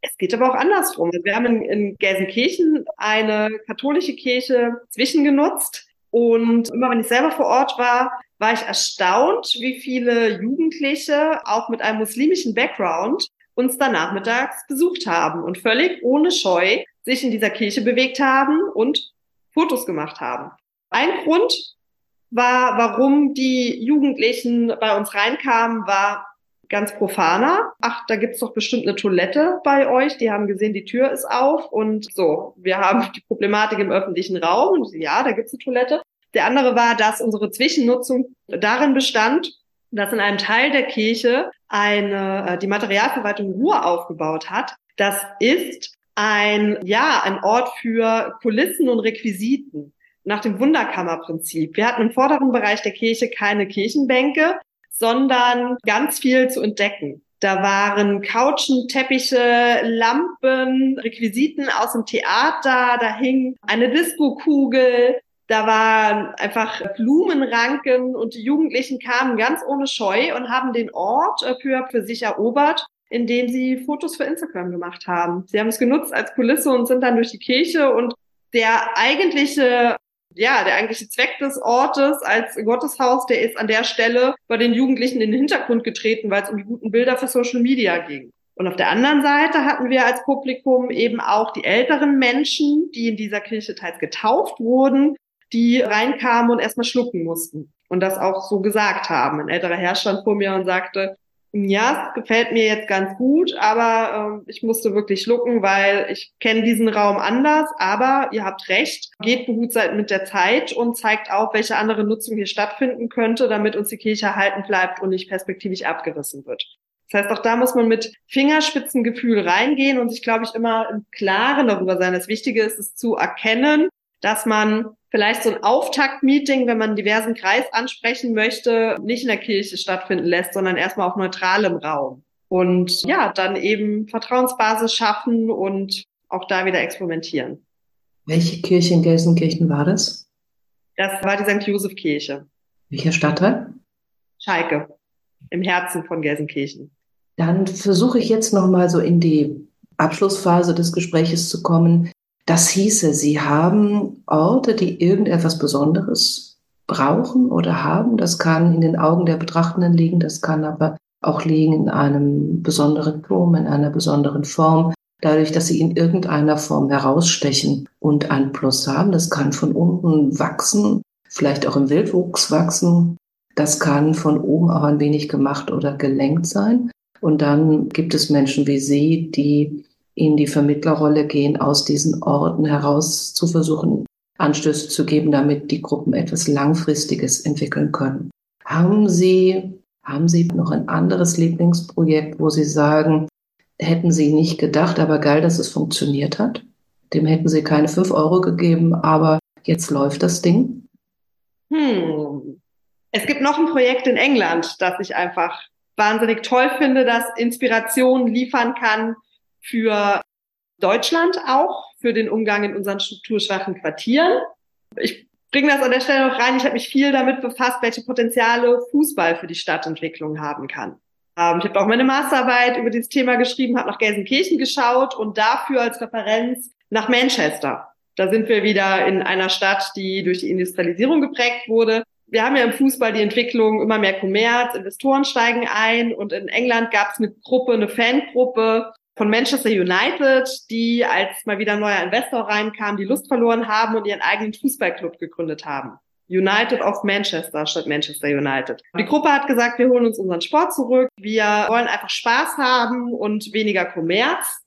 Es 0.03 0.17
geht 0.19 0.35
aber 0.35 0.51
auch 0.51 0.55
andersrum. 0.55 1.11
Wir 1.23 1.35
haben 1.35 1.47
in, 1.47 1.63
in 1.63 1.97
Gelsenkirchen 1.97 2.85
eine 2.99 3.51
katholische 3.67 4.15
Kirche 4.15 4.83
zwischengenutzt. 4.91 5.87
Und 6.11 6.69
immer 6.71 6.91
wenn 6.91 7.01
ich 7.01 7.09
selber 7.09 7.31
vor 7.31 7.47
Ort 7.47 7.79
war, 7.79 8.11
war 8.39 8.53
ich 8.53 8.61
erstaunt, 8.61 9.57
wie 9.59 9.81
viele 9.81 10.41
Jugendliche 10.41 11.41
auch 11.47 11.69
mit 11.69 11.81
einem 11.81 11.99
muslimischen 11.99 12.55
Background 12.55 13.27
uns 13.55 13.79
da 13.79 13.89
nachmittags 13.89 14.67
besucht 14.69 15.07
haben 15.07 15.43
und 15.43 15.59
völlig 15.59 16.03
ohne 16.03 16.31
Scheu 16.31 16.85
sich 17.03 17.25
in 17.25 17.31
dieser 17.31 17.51
Kirche 17.51 17.83
bewegt 17.83 18.21
haben 18.21 18.61
und 18.75 19.13
Fotos 19.55 19.87
gemacht 19.87 20.21
haben. 20.21 20.51
Ein 20.91 21.25
Grund 21.25 21.77
war, 22.31 22.77
warum 22.77 23.33
die 23.33 23.83
Jugendlichen 23.83 24.73
bei 24.81 24.97
uns 24.97 25.15
reinkamen, 25.15 25.87
war 25.87 26.27
ganz 26.69 26.95
profaner. 26.97 27.73
Ach, 27.81 28.05
da 28.09 28.17
gibt's 28.17 28.41
doch 28.41 28.53
bestimmt 28.53 28.87
eine 28.87 28.97
Toilette 28.97 29.61
bei 29.65 29.89
euch. 29.89 30.19
Die 30.19 30.31
haben 30.31 30.47
gesehen, 30.47 30.75
die 30.75 30.85
Tür 30.85 31.11
ist 31.11 31.25
auf 31.25 31.71
und 31.71 32.13
so. 32.15 32.55
Wir 32.57 32.79
haben 32.79 33.11
die 33.15 33.23
Problematik 33.23 33.79
im 33.79 33.93
öffentlichen 33.93 34.37
Raum. 34.37 34.81
Und 34.81 34.95
ja, 34.95 35.23
da 35.23 35.33
gibt's 35.33 35.53
eine 35.53 35.61
Toilette. 35.61 36.03
Der 36.37 36.45
andere 36.45 36.77
war, 36.77 36.95
dass 36.97 37.23
unsere 37.23 37.51
Zwischennutzung 37.51 38.37
darin 38.47 38.93
bestand, 38.93 39.55
dass 39.91 40.13
in 40.13 40.21
einem 40.21 40.37
Teil 40.37 40.71
der 40.71 40.83
Kirche 40.83 41.51
eine, 41.67 42.47
äh, 42.47 42.59
die 42.59 42.67
Materialverwaltung 42.67 43.53
Ruhe 43.53 43.83
aufgebaut 43.83 44.51
hat. 44.51 44.75
Das 44.99 45.19
ist 45.41 45.95
ein, 46.15 46.79
ja, 46.85 47.23
ein 47.25 47.43
Ort 47.43 47.71
für 47.81 48.37
Kulissen 48.43 48.91
und 48.91 49.01
Requisiten 49.01 49.95
nach 50.25 50.41
dem 50.41 50.61
Wunderkammerprinzip. 50.61 51.75
Wir 51.75 51.87
hatten 51.87 52.03
im 52.03 52.13
vorderen 52.13 52.53
Bereich 52.53 52.83
der 52.83 52.93
Kirche 52.93 53.31
keine 53.31 53.67
Kirchenbänke, 53.67 54.59
sondern 54.91 55.79
ganz 55.87 56.19
viel 56.19 56.49
zu 56.51 56.61
entdecken. 56.61 57.23
Da 57.41 57.63
waren 57.63 58.21
Couchen, 58.21 58.89
Teppiche, 58.89 59.81
Lampen, 59.85 60.99
Requisiten 60.99 61.69
aus 61.71 61.93
dem 61.93 62.05
Theater, 62.05 62.99
da 63.01 63.17
hing 63.17 63.57
eine 63.63 63.91
Disco-Kugel, 63.91 65.21
da 65.49 65.67
waren 65.67 66.35
einfach 66.37 66.83
Blumenranken 66.95 68.17
und 68.17 68.35
die 68.35 68.43
Jugendlichen 68.43 68.99
kamen 68.99 69.37
ganz 69.37 69.61
ohne 69.67 69.87
Scheu 69.87 70.35
und 70.37 70.49
haben 70.49 70.73
den 70.73 70.93
Ort 70.93 71.41
für, 71.63 71.87
für 71.91 72.03
sich 72.03 72.23
erobert, 72.23 72.87
indem 73.11 73.49
sie 73.49 73.79
Fotos 73.79 74.17
für 74.17 74.25
Instagram 74.25 74.71
gemacht 74.71 75.07
haben. 75.07 75.45
Sie 75.47 75.61
haben 75.61 75.69
es 75.69 75.79
genutzt 75.79 76.13
als 76.13 76.35
Kulisse 76.35 76.71
und 76.71 76.87
sind 76.87 77.01
dann 77.03 77.15
durch 77.15 77.31
die 77.31 77.39
Kirche 77.39 77.93
und 77.93 78.15
der 78.53 78.97
eigentliche 78.97 79.97
ja, 80.39 80.65
der 80.65 80.75
eigentliche 80.75 81.09
Zweck 81.09 81.39
des 81.41 81.57
Ortes 81.61 82.19
als 82.23 82.57
Gotteshaus, 82.63 83.25
der 83.25 83.41
ist 83.41 83.57
an 83.57 83.69
der 83.69 83.85
Stelle 83.85 84.35
bei 84.49 84.59
den 84.59 84.75
Jugendlichen 84.75 85.23
in 85.23 85.31
den 85.31 85.41
Hintergrund 85.41 85.83
getreten, 85.83 86.31
weil 86.31 86.43
es 86.43 86.51
um 86.51 86.59
die 86.59 86.65
guten 86.65 86.91
Bilder 86.91 87.17
für 87.17 87.27
Social 87.27 87.63
Media 87.63 87.99
ging. 87.99 88.31
Und 88.55 88.67
auf 88.67 88.77
der 88.77 88.91
anderen 88.91 89.23
Seite 89.23 89.65
hatten 89.65 89.89
wir 89.89 90.05
als 90.05 90.23
Publikum 90.25 90.91
eben 90.91 91.21
auch 91.21 91.53
die 91.53 91.65
älteren 91.65 92.19
Menschen, 92.19 92.91
die 92.95 93.09
in 93.09 93.17
dieser 93.17 93.41
Kirche 93.41 93.75
teils 93.75 93.99
getauft 93.99 94.61
wurden, 94.61 95.17
die 95.53 95.81
reinkamen 95.81 96.51
und 96.51 96.59
erstmal 96.59 96.85
schlucken 96.85 97.25
mussten 97.25 97.73
und 97.89 98.01
das 98.01 98.19
auch 98.19 98.49
so 98.49 98.61
gesagt 98.61 99.11
haben. 99.11 99.41
Ein 99.41 99.49
älterer 99.49 99.77
Herr 99.77 99.95
stand 99.95 100.25
vor 100.25 100.35
mir 100.35 100.55
und 100.55 100.65
sagte, 100.65 101.17
ja, 101.65 102.09
es 102.09 102.15
gefällt 102.15 102.53
mir 102.53 102.65
jetzt 102.65 102.89
ganz 102.89 103.17
gut, 103.17 103.55
aber 103.59 104.43
äh, 104.47 104.51
ich 104.51 104.63
musste 104.63 104.95
wirklich 104.95 105.23
schlucken, 105.23 105.63
weil 105.63 106.07
ich 106.11 106.33
kenne 106.39 106.63
diesen 106.63 106.89
Raum 106.89 107.17
anders. 107.17 107.71
Aber 107.79 108.29
ihr 108.33 108.45
habt 108.45 108.69
recht, 108.69 109.11
geht 109.21 109.47
behutsam 109.47 109.97
mit 109.97 110.11
der 110.11 110.25
Zeit 110.25 110.73
und 110.73 110.99
zeigt 110.99 111.31
auch, 111.31 111.55
welche 111.55 111.77
andere 111.77 112.05
Nutzung 112.05 112.37
hier 112.37 112.47
stattfinden 112.47 113.09
könnte, 113.09 113.49
damit 113.49 113.77
uns 113.77 113.89
die 113.89 113.97
Kirche 113.97 114.27
erhalten 114.27 114.65
bleibt 114.67 115.01
und 115.01 115.11
nicht 115.11 115.29
perspektivisch 115.29 115.85
abgerissen 115.85 116.45
wird. 116.45 116.65
Das 117.11 117.23
heißt, 117.23 117.31
auch 117.31 117.43
da 117.43 117.57
muss 117.57 117.75
man 117.75 117.87
mit 117.87 118.13
Fingerspitzengefühl 118.27 119.49
reingehen 119.49 119.99
und 119.99 120.11
sich, 120.11 120.23
glaube 120.23 120.45
ich, 120.45 120.55
immer 120.55 120.91
im 120.91 121.07
Klaren 121.13 121.69
darüber 121.69 121.97
sein. 121.99 122.13
Das 122.13 122.29
Wichtige 122.29 122.63
ist 122.63 122.79
es 122.79 122.97
zu 122.97 123.15
erkennen, 123.15 123.89
dass 124.21 124.45
man 124.45 124.97
vielleicht 125.17 125.45
so 125.45 125.51
ein 125.51 125.63
Auftaktmeeting, 125.63 126.67
wenn 126.67 126.77
man 126.77 126.91
einen 126.91 126.97
diversen 126.97 127.33
Kreis 127.33 127.65
ansprechen 127.73 128.35
möchte, 128.35 128.99
nicht 129.03 129.23
in 129.23 129.29
der 129.29 129.39
Kirche 129.39 129.79
stattfinden 129.79 130.27
lässt, 130.27 130.53
sondern 130.53 130.77
erstmal 130.77 131.09
auf 131.09 131.17
neutralem 131.17 131.77
Raum. 131.77 132.23
Und 132.49 133.03
ja, 133.07 133.33
dann 133.33 133.57
eben 133.57 134.09
Vertrauensbasis 134.09 134.93
schaffen 134.93 135.51
und 135.51 136.05
auch 136.29 136.47
da 136.49 136.67
wieder 136.67 136.83
experimentieren. 136.83 137.65
Welche 138.27 138.61
Kirche 138.61 138.93
in 138.93 139.03
Gelsenkirchen 139.03 139.71
war 139.71 139.87
das? 139.87 140.29
Das 140.99 141.25
war 141.25 141.39
die 141.39 141.51
St. 141.51 141.67
Josef 141.67 141.95
Kirche. 141.95 142.47
Welcher 142.91 143.13
Stadtteil? 143.13 143.73
Schalke, 144.39 144.99
im 145.49 145.63
Herzen 145.63 146.05
von 146.05 146.21
Gelsenkirchen. 146.21 146.91
Dann 147.37 147.67
versuche 147.67 148.19
ich 148.19 148.29
jetzt 148.29 148.53
nochmal 148.53 148.91
so 148.91 148.99
in 148.99 149.21
die 149.21 149.67
Abschlussphase 149.97 150.75
des 150.75 150.93
Gespräches 150.93 151.49
zu 151.49 151.63
kommen. 151.63 152.13
Das 152.47 152.69
hieße, 152.69 153.13
sie 153.13 153.41
haben 153.41 154.23
Orte, 154.27 154.75
die 154.75 155.03
irgendetwas 155.03 155.59
Besonderes 155.59 156.59
brauchen 156.87 157.51
oder 157.51 157.83
haben. 157.83 158.17
Das 158.17 158.39
kann 158.39 158.75
in 158.75 158.81
den 158.81 158.97
Augen 158.97 159.27
der 159.27 159.37
Betrachtenden 159.37 159.93
liegen, 159.93 160.21
das 160.21 160.41
kann 160.41 160.65
aber 160.65 160.97
auch 161.23 161.45
liegen 161.45 161.73
in 161.73 161.89
einem 161.89 162.63
besonderen 162.63 163.23
Turm, 163.25 163.57
in 163.57 163.67
einer 163.67 163.91
besonderen 163.91 164.45
Form, 164.45 164.95
dadurch, 165.21 165.51
dass 165.51 165.67
sie 165.67 165.81
in 165.81 165.97
irgendeiner 165.97 166.57
Form 166.57 166.89
herausstechen 166.89 167.89
und 167.99 168.31
ein 168.31 168.53
Plus 168.53 168.87
haben. 168.87 169.11
Das 169.11 169.29
kann 169.29 169.53
von 169.53 169.73
unten 169.73 170.39
wachsen, 170.39 171.03
vielleicht 171.29 171.67
auch 171.67 171.77
im 171.77 171.91
Wildwuchs 171.91 172.53
wachsen. 172.53 173.17
Das 173.57 173.81
kann 173.81 174.15
von 174.15 174.39
oben 174.39 174.71
auch 174.71 174.85
ein 174.85 175.01
wenig 175.01 175.29
gemacht 175.29 175.73
oder 175.73 175.97
gelenkt 175.97 176.47
sein. 176.47 176.93
Und 177.21 177.43
dann 177.43 177.89
gibt 177.89 178.15
es 178.15 178.31
Menschen 178.31 178.67
wie 178.67 178.79
Sie, 178.79 179.31
die 179.33 179.85
in 180.17 180.37
die 180.37 180.47
Vermittlerrolle 180.47 181.27
gehen, 181.27 181.59
aus 181.59 181.85
diesen 181.85 182.23
Orten 182.23 182.65
heraus 182.65 183.35
zu 183.35 183.47
versuchen, 183.47 184.07
Anstöße 184.39 184.89
zu 184.89 185.05
geben, 185.05 185.31
damit 185.31 185.71
die 185.71 185.83
Gruppen 185.83 186.15
etwas 186.15 186.49
Langfristiges 186.49 187.41
entwickeln 187.41 187.93
können. 187.93 188.31
Haben 188.65 189.09
Sie, 189.09 189.75
haben 190.03 190.29
Sie 190.29 190.45
noch 190.45 190.71
ein 190.71 190.89
anderes 190.89 191.37
Lieblingsprojekt, 191.37 192.41
wo 192.41 192.49
Sie 192.49 192.65
sagen, 192.65 193.29
hätten 193.79 194.11
Sie 194.11 194.33
nicht 194.33 194.59
gedacht, 194.59 194.99
aber 194.99 195.19
geil, 195.19 195.43
dass 195.43 195.59
es 195.59 195.69
funktioniert 195.69 196.39
hat? 196.39 196.65
Dem 197.13 197.27
hätten 197.27 197.49
Sie 197.49 197.63
keine 197.63 197.89
fünf 197.89 198.11
Euro 198.11 198.41
gegeben, 198.41 198.95
aber 198.95 199.39
jetzt 199.65 199.91
läuft 199.91 200.23
das 200.23 200.41
Ding? 200.41 200.89
Hm. 201.71 202.61
Es 203.13 203.27
gibt 203.27 203.43
noch 203.43 203.59
ein 203.59 203.67
Projekt 203.67 204.07
in 204.07 204.17
England, 204.17 204.77
das 204.81 204.95
ich 205.01 205.15
einfach 205.15 205.61
wahnsinnig 205.97 206.43
toll 206.43 206.71
finde, 206.79 207.05
das 207.05 207.25
Inspiration 207.37 208.27
liefern 208.27 208.75
kann 208.75 209.17
für 209.67 210.21
Deutschland 210.79 211.39
auch, 211.47 211.93
für 212.01 212.13
den 212.13 212.29
Umgang 212.29 212.65
in 212.65 212.77
unseren 212.77 213.01
strukturschwachen 213.01 213.81
Quartieren. 213.81 214.41
Ich 214.97 215.27
bringe 215.51 215.69
das 215.69 215.83
an 215.83 215.91
der 215.91 216.01
Stelle 216.01 216.29
noch 216.29 216.39
rein. 216.39 216.57
Ich 216.57 216.65
habe 216.65 216.75
mich 216.75 216.89
viel 216.89 217.13
damit 217.13 217.41
befasst, 217.41 217.79
welche 217.81 218.03
Potenziale 218.03 218.81
Fußball 218.91 219.37
für 219.37 219.47
die 219.47 219.55
Stadtentwicklung 219.55 220.41
haben 220.41 220.69
kann. 220.69 220.97
Ähm, 221.39 221.59
ich 221.59 221.69
habe 221.69 221.81
auch 221.81 221.87
meine 221.87 222.05
Masterarbeit 222.05 222.77
über 222.77 222.91
dieses 222.91 223.09
Thema 223.09 223.37
geschrieben, 223.37 223.79
habe 223.79 223.91
nach 223.91 223.99
Gelsenkirchen 223.99 224.59
geschaut 224.59 225.15
und 225.15 225.39
dafür 225.39 225.83
als 225.83 226.01
Referenz 226.01 226.71
nach 226.91 227.09
Manchester. 227.09 227.89
Da 228.17 228.31
sind 228.31 228.49
wir 228.49 228.63
wieder 228.63 229.07
in 229.07 229.23
einer 229.23 229.49
Stadt, 229.49 229.93
die 229.97 230.23
durch 230.23 230.39
die 230.41 230.51
Industrialisierung 230.51 231.21
geprägt 231.21 231.69
wurde. 231.69 232.03
Wir 232.29 232.43
haben 232.43 232.57
ja 232.57 232.65
im 232.65 232.73
Fußball 232.73 233.13
die 233.13 233.23
Entwicklung 233.23 233.81
immer 233.83 233.99
mehr 233.99 234.19
Kommerz, 234.19 234.75
Investoren 234.75 235.25
steigen 235.25 235.69
ein 235.73 236.13
und 236.13 236.33
in 236.33 236.49
England 236.49 236.91
gab 236.91 237.13
es 237.13 237.19
eine 237.19 237.31
Gruppe, 237.31 237.75
eine 237.75 237.89
Fangruppe, 237.89 238.93
von 239.17 239.31
Manchester 239.31 239.71
United, 239.71 240.49
die 240.71 241.05
als 241.05 241.45
mal 241.47 241.59
wieder 241.59 241.73
ein 241.73 241.81
neuer 241.81 242.03
Investor 242.03 242.41
reinkam, 242.41 242.97
die 242.97 243.05
Lust 243.05 243.29
verloren 243.29 243.67
haben 243.67 243.97
und 243.97 244.07
ihren 244.07 244.21
eigenen 244.21 244.53
Fußballclub 244.53 245.19
gegründet 245.19 245.65
haben. 245.65 245.99
United 246.29 246.81
of 246.81 247.03
Manchester 247.05 247.67
statt 247.67 247.87
Manchester 247.87 248.29
United. 248.29 248.83
Die 248.99 249.05
Gruppe 249.05 249.33
hat 249.33 249.47
gesagt, 249.47 249.79
wir 249.79 249.89
holen 249.89 250.07
uns 250.07 250.19
unseren 250.19 250.41
Sport 250.41 250.75
zurück. 250.75 251.09
Wir 251.17 251.67
wollen 251.69 251.87
einfach 251.87 252.11
Spaß 252.11 252.59
haben 252.59 253.13
und 253.13 253.53
weniger 253.53 253.85
Kommerz. 253.85 254.63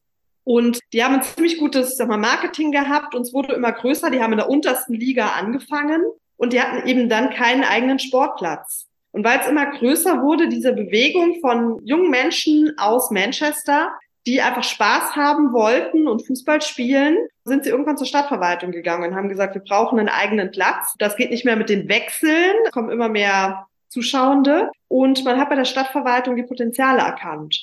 Und 0.45 0.79
die 0.93 1.03
haben 1.03 1.15
ein 1.15 1.23
ziemlich 1.23 1.59
gutes 1.59 1.97
sag 1.97 2.07
mal, 2.07 2.17
Marketing 2.17 2.71
gehabt. 2.71 3.13
Uns 3.13 3.33
wurde 3.33 3.53
immer 3.53 3.73
größer. 3.73 4.09
Die 4.09 4.21
haben 4.21 4.31
in 4.31 4.37
der 4.37 4.49
untersten 4.49 4.95
Liga 4.95 5.31
angefangen 5.31 6.01
und 6.37 6.53
die 6.53 6.61
hatten 6.61 6.87
eben 6.87 7.09
dann 7.09 7.29
keinen 7.31 7.65
eigenen 7.65 7.99
Sportplatz. 7.99 8.87
Und 9.11 9.25
weil 9.25 9.39
es 9.39 9.47
immer 9.47 9.65
größer 9.71 10.21
wurde, 10.21 10.47
diese 10.47 10.71
Bewegung 10.73 11.39
von 11.41 11.79
jungen 11.83 12.09
Menschen 12.09 12.73
aus 12.77 13.11
Manchester, 13.11 13.91
die 14.27 14.41
einfach 14.41 14.63
Spaß 14.63 15.15
haben 15.15 15.53
wollten 15.53 16.07
und 16.07 16.25
Fußball 16.25 16.61
spielen, 16.61 17.17
sind 17.43 17.63
sie 17.63 17.69
irgendwann 17.69 17.97
zur 17.97 18.07
Stadtverwaltung 18.07 18.71
gegangen 18.71 19.09
und 19.09 19.15
haben 19.15 19.29
gesagt, 19.29 19.55
wir 19.55 19.63
brauchen 19.63 19.99
einen 19.99 20.09
eigenen 20.09 20.51
Platz. 20.51 20.93
Das 20.99 21.15
geht 21.15 21.31
nicht 21.31 21.45
mehr 21.45 21.55
mit 21.55 21.69
den 21.69 21.89
Wechseln, 21.89 22.55
es 22.65 22.71
kommen 22.71 22.91
immer 22.91 23.09
mehr 23.09 23.67
Zuschauende. 23.87 24.69
Und 24.87 25.23
man 25.25 25.39
hat 25.39 25.49
bei 25.49 25.55
der 25.55 25.65
Stadtverwaltung 25.65 26.35
die 26.35 26.43
Potenziale 26.43 26.99
erkannt 26.99 27.59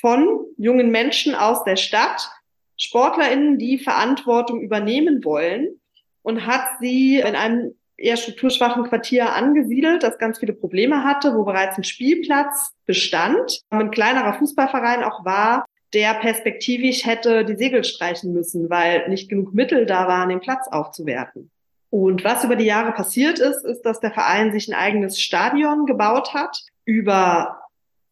von 0.00 0.46
jungen 0.56 0.90
Menschen 0.90 1.34
aus 1.34 1.64
der 1.64 1.76
Stadt, 1.76 2.30
SportlerInnen, 2.76 3.58
die 3.58 3.78
Verantwortung 3.78 4.60
übernehmen 4.60 5.24
wollen 5.24 5.80
und 6.22 6.46
hat 6.46 6.64
sie 6.80 7.18
in 7.18 7.34
einem 7.34 7.74
eher 7.96 8.16
strukturschwachen 8.16 8.84
Quartier 8.84 9.32
angesiedelt, 9.32 10.04
das 10.04 10.18
ganz 10.18 10.38
viele 10.38 10.52
Probleme 10.52 11.02
hatte, 11.02 11.34
wo 11.34 11.44
bereits 11.44 11.76
ein 11.76 11.84
Spielplatz 11.84 12.72
bestand, 12.86 13.60
ein 13.70 13.90
kleinerer 13.90 14.34
Fußballverein 14.34 15.02
auch 15.02 15.24
war, 15.24 15.66
der 15.94 16.14
perspektivisch 16.14 17.06
hätte 17.06 17.44
die 17.44 17.56
Segel 17.56 17.84
streichen 17.84 18.32
müssen, 18.32 18.68
weil 18.68 19.08
nicht 19.08 19.28
genug 19.28 19.54
Mittel 19.54 19.86
da 19.86 20.06
waren, 20.06 20.28
den 20.28 20.40
Platz 20.40 20.68
aufzuwerten. 20.68 21.50
Und 21.90 22.24
was 22.24 22.44
über 22.44 22.56
die 22.56 22.66
Jahre 22.66 22.92
passiert 22.92 23.38
ist, 23.38 23.64
ist, 23.64 23.82
dass 23.82 24.00
der 24.00 24.12
Verein 24.12 24.52
sich 24.52 24.68
ein 24.68 24.74
eigenes 24.74 25.20
Stadion 25.20 25.86
gebaut 25.86 26.34
hat 26.34 26.58
über 26.84 27.62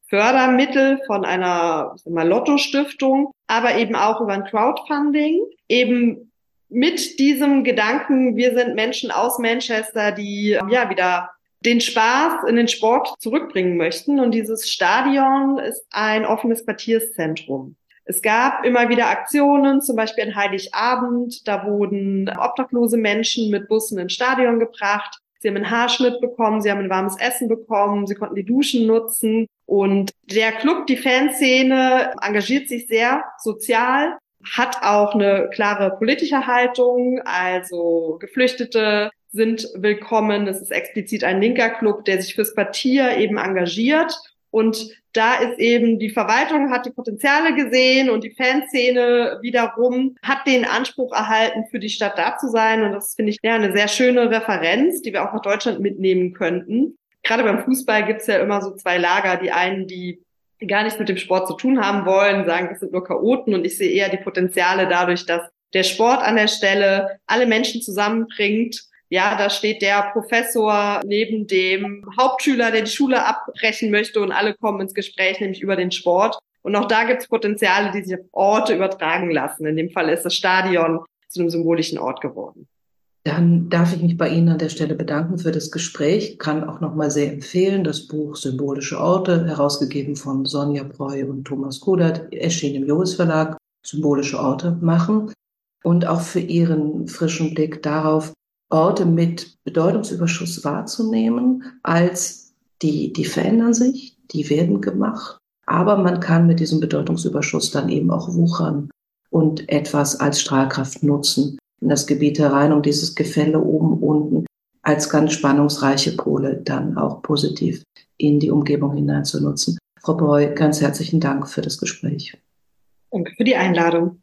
Fördermittel 0.09 1.01
von 1.07 1.25
einer 1.25 1.95
Lotto-Stiftung, 2.05 3.33
aber 3.47 3.77
eben 3.77 3.95
auch 3.95 4.21
über 4.21 4.33
ein 4.33 4.45
Crowdfunding, 4.45 5.43
eben 5.69 6.33
mit 6.69 7.19
diesem 7.19 7.65
Gedanken, 7.65 8.37
wir 8.37 8.55
sind 8.55 8.75
Menschen 8.75 9.11
aus 9.11 9.39
Manchester, 9.39 10.13
die 10.13 10.59
ja 10.69 10.91
wieder 10.91 11.31
den 11.67 11.81
Spaß 11.81 12.49
in 12.49 12.57
den 12.57 12.69
Sport 12.69 13.17
zurückbringen 13.19 13.77
möchten. 13.77 14.21
Und 14.21 14.33
dieses 14.33 14.71
Stadion 14.71 15.59
ist 15.59 15.85
ein 15.91 16.25
offenes 16.25 16.65
Quartierszentrum. 16.65 17.77
Es 18.05 18.23
gab 18.23 18.65
immer 18.65 18.89
wieder 18.89 19.09
Aktionen, 19.09 19.83
zum 19.83 19.97
Beispiel 19.97 20.25
an 20.25 20.37
Heiligabend. 20.37 21.47
Da 21.47 21.67
wurden 21.67 22.31
obdachlose 22.39 22.97
Menschen 22.97 23.51
mit 23.51 23.69
Bussen 23.69 23.99
ins 23.99 24.13
Stadion 24.13 24.61
gebracht. 24.61 25.19
Sie 25.41 25.49
haben 25.49 25.57
einen 25.57 25.71
Haarschnitt 25.71 26.21
bekommen, 26.21 26.63
sie 26.63 26.71
haben 26.71 26.81
ein 26.81 26.91
warmes 26.91 27.19
Essen 27.19 27.49
bekommen, 27.49 28.07
sie 28.07 28.15
konnten 28.15 28.37
die 28.37 28.45
Duschen 28.45 28.87
nutzen. 28.87 29.47
Und 29.67 30.13
der 30.23 30.53
Club, 30.53 30.87
die 30.87 30.97
Fanszene, 30.97 32.15
engagiert 32.23 32.69
sich 32.69 32.87
sehr 32.87 33.25
sozial, 33.39 34.17
hat 34.57 34.79
auch 34.83 35.15
eine 35.15 35.51
klare 35.53 35.97
politische 35.99 36.47
Haltung, 36.47 37.21
also 37.25 38.19
Geflüchtete 38.21 39.11
sind 39.33 39.69
willkommen. 39.75 40.47
Es 40.47 40.61
ist 40.61 40.71
explizit 40.71 41.25
ein 41.25 41.41
linker 41.41 41.71
Club, 41.71 42.05
der 42.05 42.21
sich 42.21 42.35
fürs 42.35 42.55
Quartier 42.55 43.17
eben 43.17 43.39
engagiert. 43.39 44.17
Und 44.51 44.89
da 45.13 45.35
ist 45.35 45.59
eben 45.59 45.99
die 45.99 46.11
Verwaltung 46.11 46.71
hat 46.71 46.87
die 46.87 46.91
Potenziale 46.91 47.55
gesehen 47.55 48.11
und 48.11 48.23
die 48.25 48.35
Fanszene 48.35 49.39
wiederum 49.43 50.17
hat 50.23 50.47
den 50.47 50.65
Anspruch 50.65 51.13
erhalten, 51.13 51.67
für 51.71 51.79
die 51.79 51.89
Stadt 51.89 52.19
da 52.19 52.39
zu 52.39 52.49
sein. 52.49 52.83
Und 52.83 52.93
das 52.93 53.15
finde 53.15 53.33
ich 53.33 53.39
ja 53.43 53.55
eine 53.55 53.73
sehr 53.77 53.89
schöne 53.89 54.31
Referenz, 54.31 55.03
die 55.03 55.13
wir 55.13 55.29
auch 55.29 55.35
nach 55.35 55.43
Deutschland 55.43 55.81
mitnehmen 55.81 56.33
könnten. 56.33 56.97
Gerade 57.23 57.43
beim 57.43 57.65
Fußball 57.65 58.07
gibt 58.07 58.21
es 58.21 58.29
ja 58.29 58.39
immer 58.39 58.63
so 58.63 58.75
zwei 58.77 58.99
Lager. 58.99 59.37
Die 59.37 59.51
einen, 59.51 59.87
die 59.87 60.23
gar 60.67 60.85
nichts 60.85 60.99
mit 60.99 61.09
dem 61.09 61.19
Sport 61.19 61.49
zu 61.49 61.55
tun 61.55 61.85
haben 61.85 62.07
wollen, 62.07 62.47
sagen, 62.47 62.69
das 62.71 62.81
sind 62.81 62.93
nur 62.93 63.05
Chaoten. 63.05 63.55
Und 63.55 63.67
ich 63.67 63.77
sehe 63.77 63.91
eher 63.91 64.09
die 64.09 64.17
Potenziale 64.17 64.89
dadurch, 64.89 65.27
dass 65.27 65.43
der 65.75 65.83
Sport 65.83 66.23
an 66.23 66.37
der 66.37 66.49
Stelle 66.49 67.19
alle 67.27 67.47
Menschen 67.47 67.83
zusammenbringt 67.83 68.86
ja, 69.09 69.37
da 69.37 69.51
steht 69.51 69.83
der 69.83 70.11
Professor 70.13 71.01
neben 71.05 71.47
dem 71.47 72.05
Hauptschüler, 72.19 72.71
der 72.71 72.83
die 72.83 72.91
Schule 72.91 73.25
abbrechen 73.25 73.91
möchte 73.91 74.21
und 74.21 74.33
alle 74.33 74.55
kommen 74.55 74.81
ins 74.81 74.95
Gespräch, 74.95 75.41
nämlich 75.41 75.63
über 75.63 75.77
den 75.77 75.93
Sport. 75.93 76.39
Und 76.63 76.75
auch 76.75 76.89
da 76.89 77.05
gibt 77.05 77.23
es 77.23 77.29
Potenziale, 77.29 77.93
die 77.93 78.03
sich 78.03 78.19
auf 78.19 78.27
Orte 78.33 78.75
übertragen 78.75 79.31
lassen. 79.31 79.67
In 79.67 79.77
dem 79.77 79.91
Fall 79.91 80.09
ist 80.09 80.25
das 80.25 80.35
Stadion 80.35 81.05
zu 81.29 81.41
einem 81.41 81.51
symbolischen 81.51 81.99
Ort 81.99 82.21
geworden. 82.21 82.67
Dann 83.23 83.69
darf 83.71 83.95
ich 83.95 84.03
mich 84.03 84.17
bei 84.17 84.29
Ihnen 84.29 84.51
an 84.51 84.59
der 84.59 84.69
Stelle 84.69 84.95
bedanken 84.95 85.39
für 85.39 85.51
das 85.51 85.71
Gespräch. 85.71 86.39
Kann 86.39 86.63
auch 86.63 86.81
nochmal 86.81 87.11
sehr 87.11 87.33
empfehlen, 87.33 87.83
das 87.83 88.07
Buch 88.07 88.37
Symbolische 88.37 89.01
Orte, 89.01 89.47
herausgegeben 89.47 90.17
von 90.17 90.45
Sonja 90.45 90.85
Breu 90.85 91.27
und 91.27 91.45
Thomas 91.45 91.81
Kudert, 91.81 92.33
erschien 92.33 92.77
im 92.77 92.87
Joris 92.87 93.15
Verlag, 93.15 93.57
Symbolische 93.85 94.39
Orte 94.39 94.79
machen. 94.81 95.33
Und 95.83 96.07
auch 96.07 96.21
für 96.21 96.41
Ihren 96.41 97.09
frischen 97.09 97.55
Blick 97.55 97.83
darauf, 97.83 98.33
Orte 98.71 99.05
mit 99.05 99.57
Bedeutungsüberschuss 99.65 100.65
wahrzunehmen, 100.65 101.63
als 101.83 102.55
die, 102.83 103.13
die 103.13 103.25
verändern 103.25 103.75
sich, 103.75 104.17
die 104.33 104.49
werden 104.51 104.81
gemacht, 104.81 105.39
aber 105.67 105.97
man 105.97 106.21
kann 106.21 106.47
mit 106.47 106.61
diesem 106.61 106.81
Bedeutungsüberschuss 106.81 107.71
dann 107.71 107.89
eben 107.89 108.11
auch 108.11 108.35
wuchern 108.35 108.91
und 109.31 109.69
etwas 109.69 110.19
als 110.21 110.41
Strahlkraft 110.41 111.03
nutzen 111.03 111.59
in 111.81 111.89
das 111.89 112.07
Gebiet 112.07 112.39
herein, 112.39 112.73
um 112.73 112.83
dieses 112.83 113.15
Gefälle 113.15 113.61
oben, 113.61 114.03
unten 114.03 114.47
als 114.83 115.11
ganz 115.11 115.33
spannungsreiche 115.33 116.13
Pole 116.17 116.61
dann 116.65 116.97
auch 116.97 117.23
positiv 117.23 117.83
in 118.19 118.39
die 118.39 118.51
Umgebung 118.51 118.95
hinein 118.95 119.25
zu 119.25 119.43
nutzen. 119.43 119.79
Frau 120.01 120.15
Boy, 120.15 120.55
ganz 120.55 120.81
herzlichen 120.81 121.21
Dank 121.21 121.49
für 121.49 121.61
das 121.61 121.79
Gespräch. 121.79 122.39
Danke 123.11 123.33
für 123.37 123.45
die 123.45 123.57
Einladung. 123.57 124.23